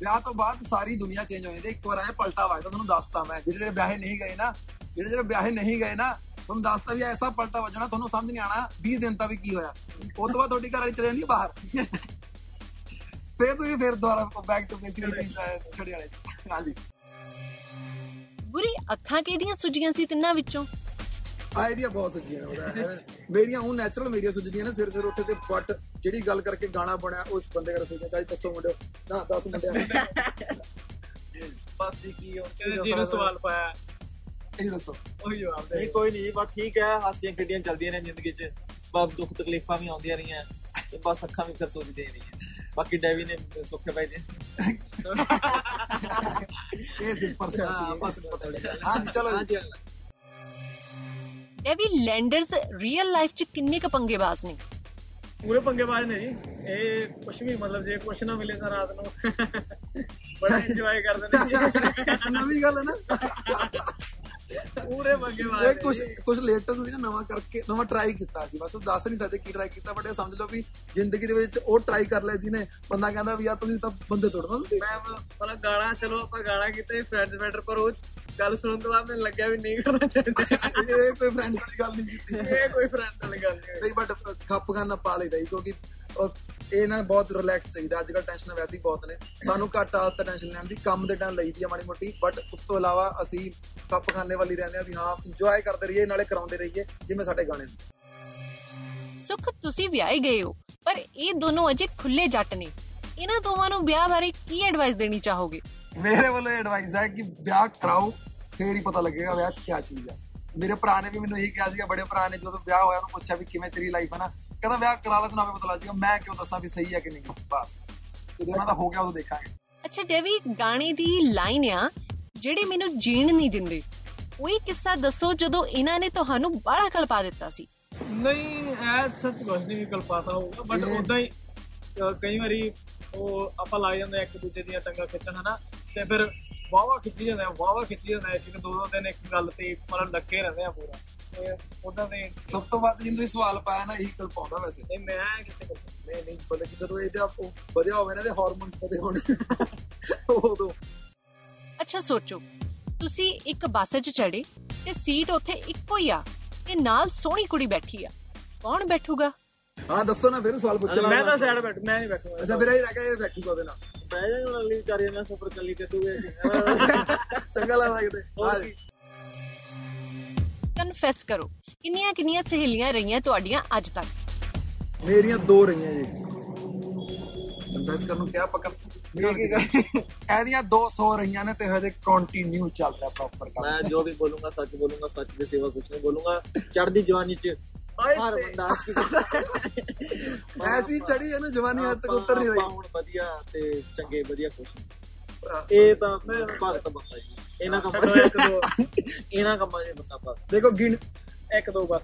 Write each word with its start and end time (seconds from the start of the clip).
ਵਿਆਹ 0.00 0.20
ਤੋਂ 0.20 0.34
ਬਾਅਦ 0.34 0.58
ਸਾਰੀ 0.70 0.96
ਦੁਨੀਆ 0.96 1.24
ਚੇਂਜ 1.24 1.46
ਹੋ 1.46 1.52
ਜਾਂਦੀ 1.52 1.68
ਹੈ। 1.68 1.72
ਇੱਕ 1.72 1.86
ਵਾਰ 1.86 1.98
ਆਇਆ 1.98 2.12
ਪਲਟਾ 2.12 2.46
ਵਜਦਾ 2.46 2.68
ਤੁਹਾਨੂੰ 2.68 2.86
ਦੱਸਤਾ 2.86 3.24
ਮੈਂ। 3.24 3.40
ਜਿਹੜੇ 3.40 3.58
ਜਿਹੜੇ 3.58 3.70
ਵਿਆਹੇ 3.70 3.96
ਨਹੀਂ 3.96 4.20
ਗਏ 4.20 4.34
ਨਾ 4.36 4.52
ਜਿਹੜੇ 4.94 5.10
ਜਿਹੜੇ 5.10 5.22
ਵਿਆਹੇ 5.22 5.50
ਨਹੀਂ 5.50 5.78
ਗਏ 5.78 5.94
ਨਾ 5.94 6.18
ਤੁਹਾਨੂੰ 6.42 6.62
ਦੱਸਤਾ 6.62 6.94
ਵੀ 6.94 7.02
ਐਸਾ 7.02 7.28
ਪਲਟਾ 7.30 7.60
ਵਜਣਾ 7.60 7.86
ਤੁਹਾਨੂੰ 7.86 8.08
ਸਮਝ 8.08 8.24
ਨਹੀਂ 8.26 8.38
ਆਣਾ 8.40 8.68
20 8.82 8.96
ਦਿਨ 9.00 9.16
ਤੱਕ 9.16 9.30
ਵੀ 9.30 9.36
ਕੀ 9.36 9.54
ਹੋਇਆ। 9.54 9.68
ਉਸ 10.18 10.32
ਤੋਂ 10.32 10.38
ਬਾਅਦ 10.38 10.48
ਤੁਹਾਡੀ 10.50 10.68
ਘਰ 10.70 10.78
ਵਾਲੀ 10.78 10.92
ਚਲੇ 10.92 11.06
ਜਾਂਦੀ 11.06 11.20
ਹੈ 11.22 11.26
ਬਾਹਰ। 11.26 11.48
ਫਿਰ 13.38 13.54
ਤੁਸੀਂ 13.54 13.76
ਫਿਰ 13.78 13.94
ਦੁਬਾਰਾ 13.94 14.24
ਬੈਕ 14.48 14.68
ਟੂ 14.70 14.76
ਬੇਸਿਕ 14.76 15.04
ਰੂਟੀਨ 15.04 15.28
ਛੜੇ 15.76 15.92
ਵਾਲੇ। 15.92 16.08
ਹਾਂਜੀ। 16.52 16.74
ਗੁਰੀ 18.50 18.72
ਅੱਖਾਂ 18.92 19.22
ਕਿਹਦੀਆਂ 19.22 19.54
ਸੁੱਜੀਆਂ 19.54 19.92
ਸੀ 19.92 20.06
ਤਿੰਨਾਂ 20.06 20.34
ਵਿੱਚੋਂ? 20.34 20.64
ਆ 21.58 21.66
ਇਹਦੀਆਂ 21.68 21.88
ਬਹੁਤ 21.90 22.12
ਸੁੱਜੀਆਂ 22.12 22.42
ਨੇ 22.76 22.96
ਮੇਰੀਆਂ 23.30 23.60
ਉਹ 23.60 23.72
ਨੈਚੁਰਲ 23.74 24.08
ਮੇਰੀਆਂ 24.08 24.32
ਸੁੱਜਦੀਆਂ 24.32 24.64
ਨੇ 24.64 24.72
ਸਿਰ 24.72 24.90
ਸਿਰ 24.90 25.04
ਉੱਠੇ 25.06 25.22
ਤੇ 25.22 25.34
ਬਟ 25.50 25.72
ਜਿਹੜੀ 26.02 26.20
ਗੱਲ 26.26 26.40
ਕਰਕੇ 26.40 26.68
ਗਾਣਾ 26.74 26.94
ਬਣਿਆ 26.96 27.24
ਉਸ 27.30 27.48
ਬੰਦੇ 27.54 27.72
ਕਰ 27.72 27.84
ਸੁੱਜਿਆ 27.84 28.08
ਚਾਹੀ 28.08 28.24
ਦੱਸੋ 28.30 28.50
ਮੁੰਡਿਓ 28.52 28.72
ਨਾ 29.10 29.24
10 29.30 29.48
ਮੁੰਡਿਆਂ 29.48 30.04
ਬਸ 31.80 31.94
ਜੀ 32.02 32.12
ਕੀ 32.12 32.32
ਕੀ 32.32 32.70
ਜਿਹਨੂੰ 32.82 33.06
ਸਵਾਲ 33.06 33.38
ਪਾਇਆ। 33.38 33.72
ਇਹ 34.60 34.70
ਦੱਸੋ। 34.70 34.94
ਉਹੀ 35.26 35.38
ਜਵਾਬ 35.38 35.68
ਦੇ 35.68 35.76
ਨਹੀਂ 35.76 35.88
ਕੋਈ 35.88 36.10
ਨਹੀਂ 36.10 36.32
ਬਸ 36.32 36.48
ਠੀਕ 36.54 36.78
ਹੈ 36.78 37.00
ਹਾਸੀਆਂ 37.00 37.32
ਖੇਡੀਆਂ 37.32 37.60
ਚੱਲਦੀਆਂ 37.60 37.92
ਨੇ 37.92 38.00
ਜ਼ਿੰਦਗੀ 38.00 38.32
'ਚ। 38.32 38.50
ਬਸ 38.94 39.14
ਦੁੱਖ 39.14 39.32
ਤਕਲੀਫਾਂ 39.32 39.78
ਵੀ 39.78 39.88
ਆਉਂਦੀਆਂ 39.88 40.16
ਰਹੀਆਂ 40.16 40.44
ਤੇ 40.90 40.98
ਬਸ 41.06 41.24
ਅੱਖਾਂ 41.24 41.44
ਵੀ 41.44 41.52
ਫਿਰ 41.52 41.68
ਸੋਚਦੀਆਂ 41.68 42.08
ਹੀ 42.08 42.12
ਰਹੀਆਂ। 42.12 42.32
ਬਾਕੀ 42.76 42.96
ਡੈਵੀ 42.96 43.24
ਨੇ 43.24 43.36
ਸੁੱਖੇ 43.62 43.92
ਭਾਈ 43.92 44.06
ਨੇ। 44.06 44.16
ਇਹ 47.02 47.14
ਸੈਟ 47.14 47.60
ਹਾਂ, 47.60 47.86
ਸੀ 47.86 47.98
ਬਸ 47.98 48.18
ਪਤਾ 48.32 48.48
ਲੱਗਾ। 48.48 48.74
ਹਾਂਜੀ 48.86 49.08
ਚਲੋ 49.14 49.30
ਜੀ। 49.30 49.36
ਹਾਂਜੀ 49.36 49.56
ਇਹ 51.70 51.76
ਵੀ 51.76 52.04
ਲੈਂਡਰਸ 52.04 52.54
ਰੀਅਲ 52.80 53.12
ਲਾਈਫ 53.12 53.30
'ਚ 53.34 53.42
ਕਿੰਨੇ 53.42 53.78
ਕ 53.78 53.86
ਪੰਗੇਬਾਜ਼ 53.86 54.46
ਨੇ? 54.46 54.56
ਪੂਰੇ 55.42 55.60
ਪੰਗੇਬਾਜ਼ 55.60 56.06
ਨੇ 56.06 56.18
ਜੀ। 56.18 56.34
ਇਹ 56.66 57.06
ਕੁਛ 57.24 57.42
ਵੀ 57.42 57.56
ਮਤਲਬ 57.56 57.84
ਜੇ 57.84 57.96
ਕੁਛ 57.96 58.22
ਨਾ 58.22 58.34
ਮਿਲੇ 58.34 58.54
ਤਾਂ 58.54 58.70
ਰਾਤ 58.70 58.92
ਨੂੰ। 58.92 59.04
ਬੜਾ 60.40 60.58
ਇੰਜੋਏ 60.58 61.02
ਕਰਦੇ 61.02 61.28
ਨੇ। 61.32 61.38
ਜੀ। 61.48 61.54
ਨਵੀਂ 62.30 62.62
ਗੱਲ 62.62 62.78
ਹੈ 62.78 62.82
ਨਾ। 62.82 62.92
ਪੂਰੇ 64.92 65.16
ਪੰਗੇਬਾਜ਼ 65.16 65.62
ਇਹ 65.62 65.74
ਨੇ 65.74 65.80
ਕੁਝ। 65.80 66.02
ਕੁਝ 66.24 66.38
ਲੇਟੈਸਟ 66.40 66.84
ਸੀ 66.84 66.90
ਨਾ 66.90 66.98
ਨਵਾਂ 66.98 67.22
ਕਰਕੇ 67.22 67.62
ਨਵਾਂ 67.68 67.84
ਟਰਾਈ 67.84 68.12
ਕੀਤਾ 68.12 68.46
ਸੀ। 68.46 68.58
ਬਸ 68.58 68.76
ਦੱਸ 68.84 69.06
ਨਹੀਂ 69.06 69.18
ਸਕਦੇ 69.18 69.38
ਕੀ 69.38 69.52
ਟਰਾਈ 69.52 69.68
ਕੀਤਾ 69.68 69.92
ਬਟ 69.92 70.06
ਇਹ 70.06 70.12
ਸਮਝ 70.12 70.34
ਲਓ 70.34 70.46
ਵੀ 70.52 70.64
ਜ਼ਿੰਦਗੀ 70.94 71.26
ਦੇ 71.26 71.34
ਵਿੱਚ 71.34 71.58
ਉਹ 71.58 71.78
ਟਰਾਈ 71.78 72.04
ਕਰ 72.04 72.22
ਲਿਆ 72.22 72.36
ਜਿਹਨੇ। 72.36 72.66
ਬੰਦਾ 72.90 73.10
ਕਹਿੰਦਾ 73.10 73.34
ਵੀ 73.34 73.44
ਯਾਰ 73.44 73.56
ਤੁਸੀਂ 73.56 73.78
ਤਾਂ 73.78 73.90
ਬੰਦੇ 74.10 74.28
ਤੋੜਨਾ 74.28 74.58
ਤੁਸੀਂ। 74.58 74.80
ਮੈਂ 74.80 74.98
ਮਤਲਬ 75.10 75.58
ਗਾਣਾ 75.64 75.92
ਚਲੋ 75.94 76.20
ਆਪਾਂ 76.22 76.40
ਗਾਣਾ 76.40 76.70
ਕੀਤਾ 76.70 77.04
ਫਰੈਂਡ 77.10 77.34
ਮੈਟਰ 77.34 77.60
ਪਰ 77.60 77.76
ਉਹ 77.76 77.90
ਗੱਲ 78.38 78.56
ਸੁਣਨ 78.56 78.80
ਤੋਂ 78.80 78.90
ਬਾਅਦ 78.90 79.10
ਮੈਨੂੰ 79.10 79.24
ਲੱਗਿਆ 79.24 79.46
ਵੀ 79.46 79.56
ਨਹੀਂ 79.56 79.82
ਕਰਨਾ 79.82 80.06
ਚਾਹੀਦਾ। 80.06 80.42
ਇਹ 80.82 81.12
ਕੋਈ 81.12 81.30
ਫਰੈਂਡ 81.30 81.56
ਵਾਲੀ 81.56 81.78
ਗੱਲ 81.78 81.92
ਨਹੀਂ 81.96 82.06
ਕੀਤੀ। 82.06 82.36
ਇਹ 82.38 82.68
ਕੋਈ 82.68 82.86
ਫਰੈਂਡ 82.86 83.24
ਵਾਲੀ 83.24 83.42
ਗੱਲ 83.42 83.56
ਨਹੀਂ 83.82 83.92
ਬਟ 83.94 84.12
ਖੱਪ 84.48 84.72
ਖਾਨਾ 84.74 84.96
ਪਾ 84.96 85.16
ਲਈਦਾ 85.16 85.38
ਕਿਉਂਕਿ 85.38 85.72
ਉਹ 86.16 86.28
ਇਹ 86.72 86.86
ਨਾ 86.88 87.00
ਬਹੁਤ 87.02 87.32
ਰਿਲੈਕਸ 87.32 87.66
ਚਾਹੀਦਾ 87.70 88.00
ਅੱਜ 88.00 88.12
ਕੱਲ 88.12 88.22
ਟੈਨਸ਼ਨ 88.22 88.52
ਵੈਸੇ 88.52 88.76
ਹੀ 88.76 88.80
ਬਹੁਤ 88.82 89.06
ਨੇ। 89.06 89.16
ਸਾਨੂੰ 89.46 89.68
ਘੱਟ 89.80 89.94
ਆਦਤ 89.96 90.22
ਟੈਨਸ਼ਨ 90.22 90.48
ਲੈਣ 90.48 90.64
ਦੀ 90.64 90.74
ਕੰਮ 90.74 91.06
ਦੇ 91.06 91.14
ਟਾਈਮ 91.14 91.34
ਲਈਦੀ 91.34 91.64
ਆ 91.64 91.68
ਮਾੜੀ 91.68 91.82
ਮੋਟੀ 91.86 92.12
ਬਟ 92.22 92.38
ਉਸ 92.52 92.60
ਤੋਂ 92.62 92.76
ਇਲਾਵਾ 92.76 93.10
ਅਸੀਂ 93.22 93.50
ਖੱਪ 93.90 94.14
ਖਾਨੇ 94.14 94.34
ਵਾਲੀ 94.34 94.56
ਰਹਿੰਦੇ 94.56 94.78
ਆ 94.78 94.82
ਵੀ 94.82 94.94
ਹਾਂ 94.94 95.14
ਇੰਜੋਏ 95.26 95.60
ਕਰਦੇ 95.60 95.86
ਰਹੀਏ 95.86 96.06
ਨਾਲੇ 96.06 96.24
ਕਰਾਉਂਦੇ 96.24 96.56
ਰਹੀਏ 96.56 96.84
ਜਿਵੇਂ 97.06 97.24
ਸਾਡੇ 97.24 97.44
ਗਾਣੇ 97.44 97.64
ਹੁੰਦੇ। 97.64 99.18
ਸੁਖ 99.18 99.50
ਤੁਸੀਂ 99.62 99.88
ਵਿਆਹੇ 99.88 100.18
ਗਏ 100.18 100.42
ਹੋ 100.42 100.52
ਪਰ 100.84 100.98
ਇਹ 100.98 101.34
ਦੋਨੋਂ 101.34 101.70
ਅਜੇ 101.70 101.86
ਖੁੱਲੇ 101.98 102.26
ਜੱਟ 102.26 102.54
ਨੇ। 102.54 102.68
ਇਹਨਾਂ 103.18 103.40
ਦੋਵਾਂ 103.40 103.68
ਨੂੰ 103.70 103.84
ਵਿਆਹ 103.86 104.08
ਬਾਰੇ 104.08 104.30
ਕੀ 104.48 104.60
ਐਡਵਾਈਸ 104.62 104.96
ਦੇਣੀ 104.96 105.18
ਚਾਹੋਗੇ? 105.20 105.60
ਮੇਰੇ 105.98 106.28
ਵੱਲੋਂ 106.28 106.52
ਐਡਵਾਈਸ 106.52 106.94
ਹੈ 106.94 107.06
ਕਿ 107.08 107.22
ਵਿਆਹ 107.40 107.66
ਕਰਾਓ 107.80 108.10
ਫੇਰ 108.56 108.74
ਹੀ 108.76 108.80
ਪਤਾ 108.80 109.00
ਲੱਗੇਗਾ 109.00 109.34
ਵਿਆਹ 109.34 109.50
ਕੀ 109.50 109.72
ਚੀਜ਼ 109.88 110.08
ਹੈ 110.08 110.16
ਮੇਰੇ 110.58 110.74
ਭਰਾ 110.74 111.00
ਨੇ 111.00 111.10
ਵੀ 111.10 111.18
ਮੈਨੂੰ 111.18 111.38
ਇਹੀ 111.38 111.50
ਕਿਹਾ 111.50 111.68
ਸੀਗਾ 111.68 111.86
ਬੜੇ 111.86 112.04
ਭਰਾ 112.04 112.28
ਨੇ 112.28 112.38
ਜਦੋਂ 112.38 112.58
ਵਿਆਹ 112.66 112.82
ਹੋਇਆ 112.84 112.98
ਉਹਨੂੰ 112.98 113.10
ਪੁੱਛਿਆ 113.10 113.36
ਵੀ 113.36 113.44
ਕਿਵੇਂ 113.44 113.70
ਤੇਰੀ 113.70 113.90
ਲਾਈਫ 113.90 114.12
ਹੈ 114.12 114.18
ਨਾ। 114.18 114.30
ਕਹਿੰਦਾ 114.62 114.76
ਵਿਆਹ 114.76 114.96
ਕਰਾ 114.96 115.20
ਲੈ 115.20 115.28
ਤੈਨੂੰ 115.28 115.44
ਆਪੇ 115.44 115.52
ਪਤਾ 115.52 115.72
ਲੱਗ 115.72 115.80
ਜਾਏਗਾ 115.80 115.92
ਮੈਂ 115.92 116.18
ਕਿਉਂ 116.18 116.34
ਦੱਸਾਂ 116.34 116.60
ਵੀ 116.60 116.68
ਸਹੀ 116.68 116.94
ਹੈ 116.94 117.00
ਕਿ 117.00 117.10
ਨਹੀਂ। 117.10 117.22
ਬਸ। 117.48 117.72
ਜਦੋਂ 118.40 118.52
ਉਹਨਾਂ 118.52 118.66
ਦਾ 118.66 118.72
ਹੋ 118.72 118.88
ਗਿਆ 118.88 119.00
ਉਦੋਂ 119.00 119.12
ਦੇਖਾਂਗੇ। 119.12 119.54
ਅੱਛਾ 119.84 120.02
ਡੇਵੀ 120.02 120.38
ਗਾਣੇ 120.60 120.92
ਦੀ 120.92 121.06
ਲਾਈਨ 121.32 121.64
ਆ 121.70 121.90
ਜਿਹੜੀ 122.34 122.64
ਮੈਨੂੰ 122.64 122.98
ਜੀਣ 122.98 123.34
ਨਹੀਂ 123.36 123.50
ਦਿੰਦੇ 123.50 123.82
ਕੋਈ 124.38 124.58
ਕਿੱਸਾ 124.66 124.94
ਦੱਸੋ 124.96 125.32
ਜਦੋਂ 125.32 125.66
ਇਹਨਾਂ 125.66 125.98
ਨੇ 126.00 126.08
ਤੁਹਾਨੂੰ 126.08 126.52
ਬੜਾ 126.60 126.88
ਕਲਪਾ 126.88 127.22
ਦਿੱਤਾ 127.22 127.48
ਸੀ। 127.48 127.66
ਨਹੀਂ 128.10 128.76
ਐ 128.88 129.08
ਸੱਚ 129.22 129.42
ਕੁਝ 129.42 129.62
ਨਹੀਂ 129.62 129.86
ਕਲਪਾਤਾ 129.86 130.32
ਹੋਊਗਾ 130.32 130.62
ਬਟ 130.62 130.84
ਉਦਾਂ 130.84 131.18
ਹੀ 131.18 131.28
ਕਈ 132.22 132.38
ਵਾਰੀ 132.38 132.72
ਉਹ 133.14 133.52
ਆਪਾਂ 133.60 133.80
ਲਾ 133.80 133.90
ਜਾਂਦੇ 133.96 134.18
ਆ 134.18 134.22
ਇੱਕ 134.22 134.36
ਦੂਜੇ 134.36 134.62
ਦੀਆਂ 134.62 134.80
ਟੰਗਾ 134.80 135.06
ਖਿੱਚਣ 135.06 135.34
ਹਨਾ? 135.34 135.58
ਤੇ 135.94 136.04
ਫਿਰ 136.04 136.24
ਵਾਵਾ 136.72 136.98
ਖਿੱਚੀ 136.98 137.24
ਜਾਂਦੇ 137.24 137.42
ਆ 137.44 137.48
ਵਾਵਾ 137.58 137.82
ਖਿੱਚੀ 137.82 138.08
ਜਾਂਦੇ 138.08 138.34
ਆ 138.34 138.38
ਕਿ 138.38 138.50
ਦੋ 138.50 138.72
ਦੋ 138.72 138.86
ਦਿਨ 138.86 139.06
ਇੱਕ 139.06 139.16
ਗੱਲ 139.32 139.50
ਤੇ 139.56 139.76
ਮਤਲਬ 139.92 140.14
ਲੱਗੇ 140.14 140.42
ਰਹਿੰਦੇ 140.42 140.64
ਆ 140.64 140.70
ਪੂਰਾ। 140.70 140.98
ਤੇ 141.36 141.56
ਉਦਾਂ 141.84 142.06
ਦੇ 142.08 142.22
ਸਭ 142.50 142.62
ਤੋਂ 142.70 142.78
ਵੱਧ 142.80 142.96
ਤੁਸੀਂ 142.98 143.26
ਸਵਾਲ 143.26 143.58
ਪਾਇਆ 143.66 143.84
ਨਾ 143.84 143.94
ਇਹੀ 143.94 144.06
ਕਲ 144.18 144.26
ਪਾਉਂਦਾ 144.34 144.56
ਵੈਸੇ। 144.64 144.82
ਨਹੀਂ 144.82 144.98
ਮੈਂ 144.98 145.18
ਕਿੱਥੇ 145.44 145.66
ਕਰਦਾ 145.66 145.92
ਨਹੀਂ 146.06 146.22
ਨਹੀਂ 146.24 146.38
ਬਲਕਿ 146.50 146.76
ਜਦੋਂ 146.80 147.00
ਇਹਦੇ 147.00 147.18
ਆਪ 147.20 147.40
ਵਧਿਆ 147.76 147.94
ਹੋਵੇ 147.94 148.14
ਨਾ 148.14 148.20
ਇਹਦੇ 148.20 148.30
ਹਾਰਮੋਨਸ 148.38 148.74
ਵਧੇ 148.82 148.98
ਹੋਣ। 148.98 149.18
ਉਦੋਂ। 150.30 150.70
ਅੱਛਾ 151.82 152.00
ਸੋਚੋ। 152.00 152.40
ਤੁਸੀਂ 153.00 153.32
ਇੱਕ 153.50 153.66
ਬੱਸ 153.76 153.96
'ਚ 153.96 154.10
ਚੜੇ 154.10 154.42
ਤੇ 154.84 154.92
ਸੀਟ 154.92 155.30
ਉੱਥੇ 155.30 155.52
ਇੱਕੋ 155.68 155.96
ਹੀ 155.96 156.10
ਆ 156.10 156.22
ਤੇ 156.66 156.74
ਨਾਲ 156.80 157.08
ਸੋਹਣੀ 157.10 157.44
ਕੁੜੀ 157.50 157.66
ਬੈਠੀ 157.66 158.04
ਆ। 158.04 158.10
ਕੌਣ 158.62 158.84
ਬੈਠੂਗਾ? 158.88 159.30
ਹਾਂ 159.78 160.04
ਦੱਸੋ 160.04 160.30
ਨਾ 160.30 160.40
ਫਿਰ 160.40 160.58
ਸਵਾਲ 160.58 160.78
ਪੁੱਛਿਆ 160.78 161.02
ਮੈਂ 161.02 161.22
ਤਾਂ 161.24 161.36
ਸਾਈਡ 161.38 161.60
ਬੈਠ 161.62 161.78
ਮੈਂ 161.78 161.98
ਨਹੀਂ 161.98 162.08
ਬੈਠੂਗਾ। 162.08 162.42
ਅੱਛਾ 162.42 162.58
ਫਿਰ 162.58 162.68
ਇਹ 162.68 162.82
ਰਹਿ 162.82 162.94
ਗਿਆ 162.94 163.02
ਇਹ 163.04 163.16
ਬੈਠੂਗਾ 163.20 163.50
ਉਹਦੇ 163.50 163.62
ਨਾਲ। 163.62 163.76
ਬਹਿ 164.10 164.30
ਜਾ 164.30 164.38
ਹੁਣ 164.46 164.60
ਅਗਲੀ 164.60 164.76
ਵਿਚਾਰੀ 164.76 165.08
ਨਾਲ 165.14 165.24
ਸਫਰ 165.24 165.48
ਕੱਲੀ 165.56 165.74
ਕੱਟੂਗੇ 165.74 166.16
ਚੰਗਾ 167.54 167.76
ਲੱਗਦਾ 167.76 168.00
ਕਿਤੇ। 168.00 168.20
ਕਨਫੈਸ 170.78 171.22
ਕਰੋ। 171.24 171.50
ਕਿੰਨੀਆਂ 171.82 172.12
ਕਿੰਨੀਆਂ 172.14 172.42
ਸਹੇਲੀਆਂ 172.42 172.92
ਰਹੀਆਂ 172.92 173.20
ਤੁਹਾਡੀਆਂ 173.20 173.62
ਅੱਜ 173.76 173.88
ਤੱਕ? 173.90 174.06
ਮੇਰੀਆਂ 175.04 175.38
ਦੋ 175.46 175.64
ਰਹੀਆਂ 175.66 175.92
ਜੀ। 175.92 176.02
ਕੰਫੈਸ 177.72 178.04
ਕਰਨ 178.04 178.18
ਨੂੰ 178.18 178.26
ਕਿਹਾ 178.28 178.46
ਪਕੜ 178.46 178.70
ਕੀ 178.70 179.32
ਕੀ 179.34 179.46
ਕਰ 179.48 179.60
ਇਹਦੀਆਂ 179.60 180.62
200 180.64 181.06
ਰਹੀਆਂ 181.18 181.44
ਨੇ 181.44 181.52
ਤੇ 181.58 181.66
ਹਜੇ 181.66 181.90
ਕੰਟੀਨਿਊ 182.06 182.68
ਚੱਲਦਾ 182.76 183.08
ਪ੍ਰੋਪਰ 183.16 183.48
ਕੰਮ। 183.48 183.64
ਮੈਂ 183.64 183.82
ਜੋ 183.88 184.02
ਵੀ 184.02 184.12
ਬੋਲੂੰਗਾ 184.18 184.50
ਸੱਚ 184.50 184.74
ਬੋਲੂੰਗਾ 184.76 185.08
ਸੱਚ 185.14 185.28
ਦੀ 185.38 185.46
ਸੇਵਾ 185.46 185.68
ਕੁਛ 185.68 185.90
ਨਹੀਂ 185.90 186.00
ਬੋਲੂੰਗਾ। 186.00 186.40
ਚੜ੍ਹਦੀ 186.74 187.02
ਜਵਾਨੀ 187.02 187.34
ਚ 187.34 187.54
ਹਰ 188.00 188.36
ਬੰਦਾ 188.36 188.68
ਐਸੀ 190.68 190.98
ਚੜੀ 190.98 191.30
ਇਹਨੂੰ 191.30 191.52
ਜਵਾਨੀ 191.52 191.84
ਹੱਦ 191.84 192.00
ਤੱਕ 192.00 192.10
ਉਤਰ 192.12 192.38
ਨਹੀਂ 192.38 192.48
ਰਹੀ। 192.50 192.60
ਹੁਣ 192.60 192.84
ਵਧੀਆ 192.94 193.24
ਤੇ 193.52 193.60
ਚੰਗੇ 193.96 194.22
ਵਧੀਆ 194.30 194.48
ਖੁਸ਼ 194.56 194.74
ਇਹ 195.72 195.94
ਤਾਂ 195.96 196.18
ਭਗਤ 196.18 196.88
ਬੰਦਾ 196.88 197.18
ਜੀ। 197.18 197.31
ਇਹਨਾਂ 197.64 197.80
ਕੰਮਾਂ। 197.80 198.24
ਇੱਕ 198.24 198.36
ਦੋ 198.38 198.60
ਇਹਨਾਂ 199.32 199.56
ਕੰਮਾਂ 199.58 199.82
'ਚ 199.84 199.92
ਬੰਦਾ 199.98 200.16
ਭਗਤ 200.18 200.50
ਦੇਖੋ 200.50 200.70
ਗਿਣ 200.78 200.96
ਇੱਕ 201.56 201.70
ਦੋ 201.70 201.86
ਬਸ 201.86 202.02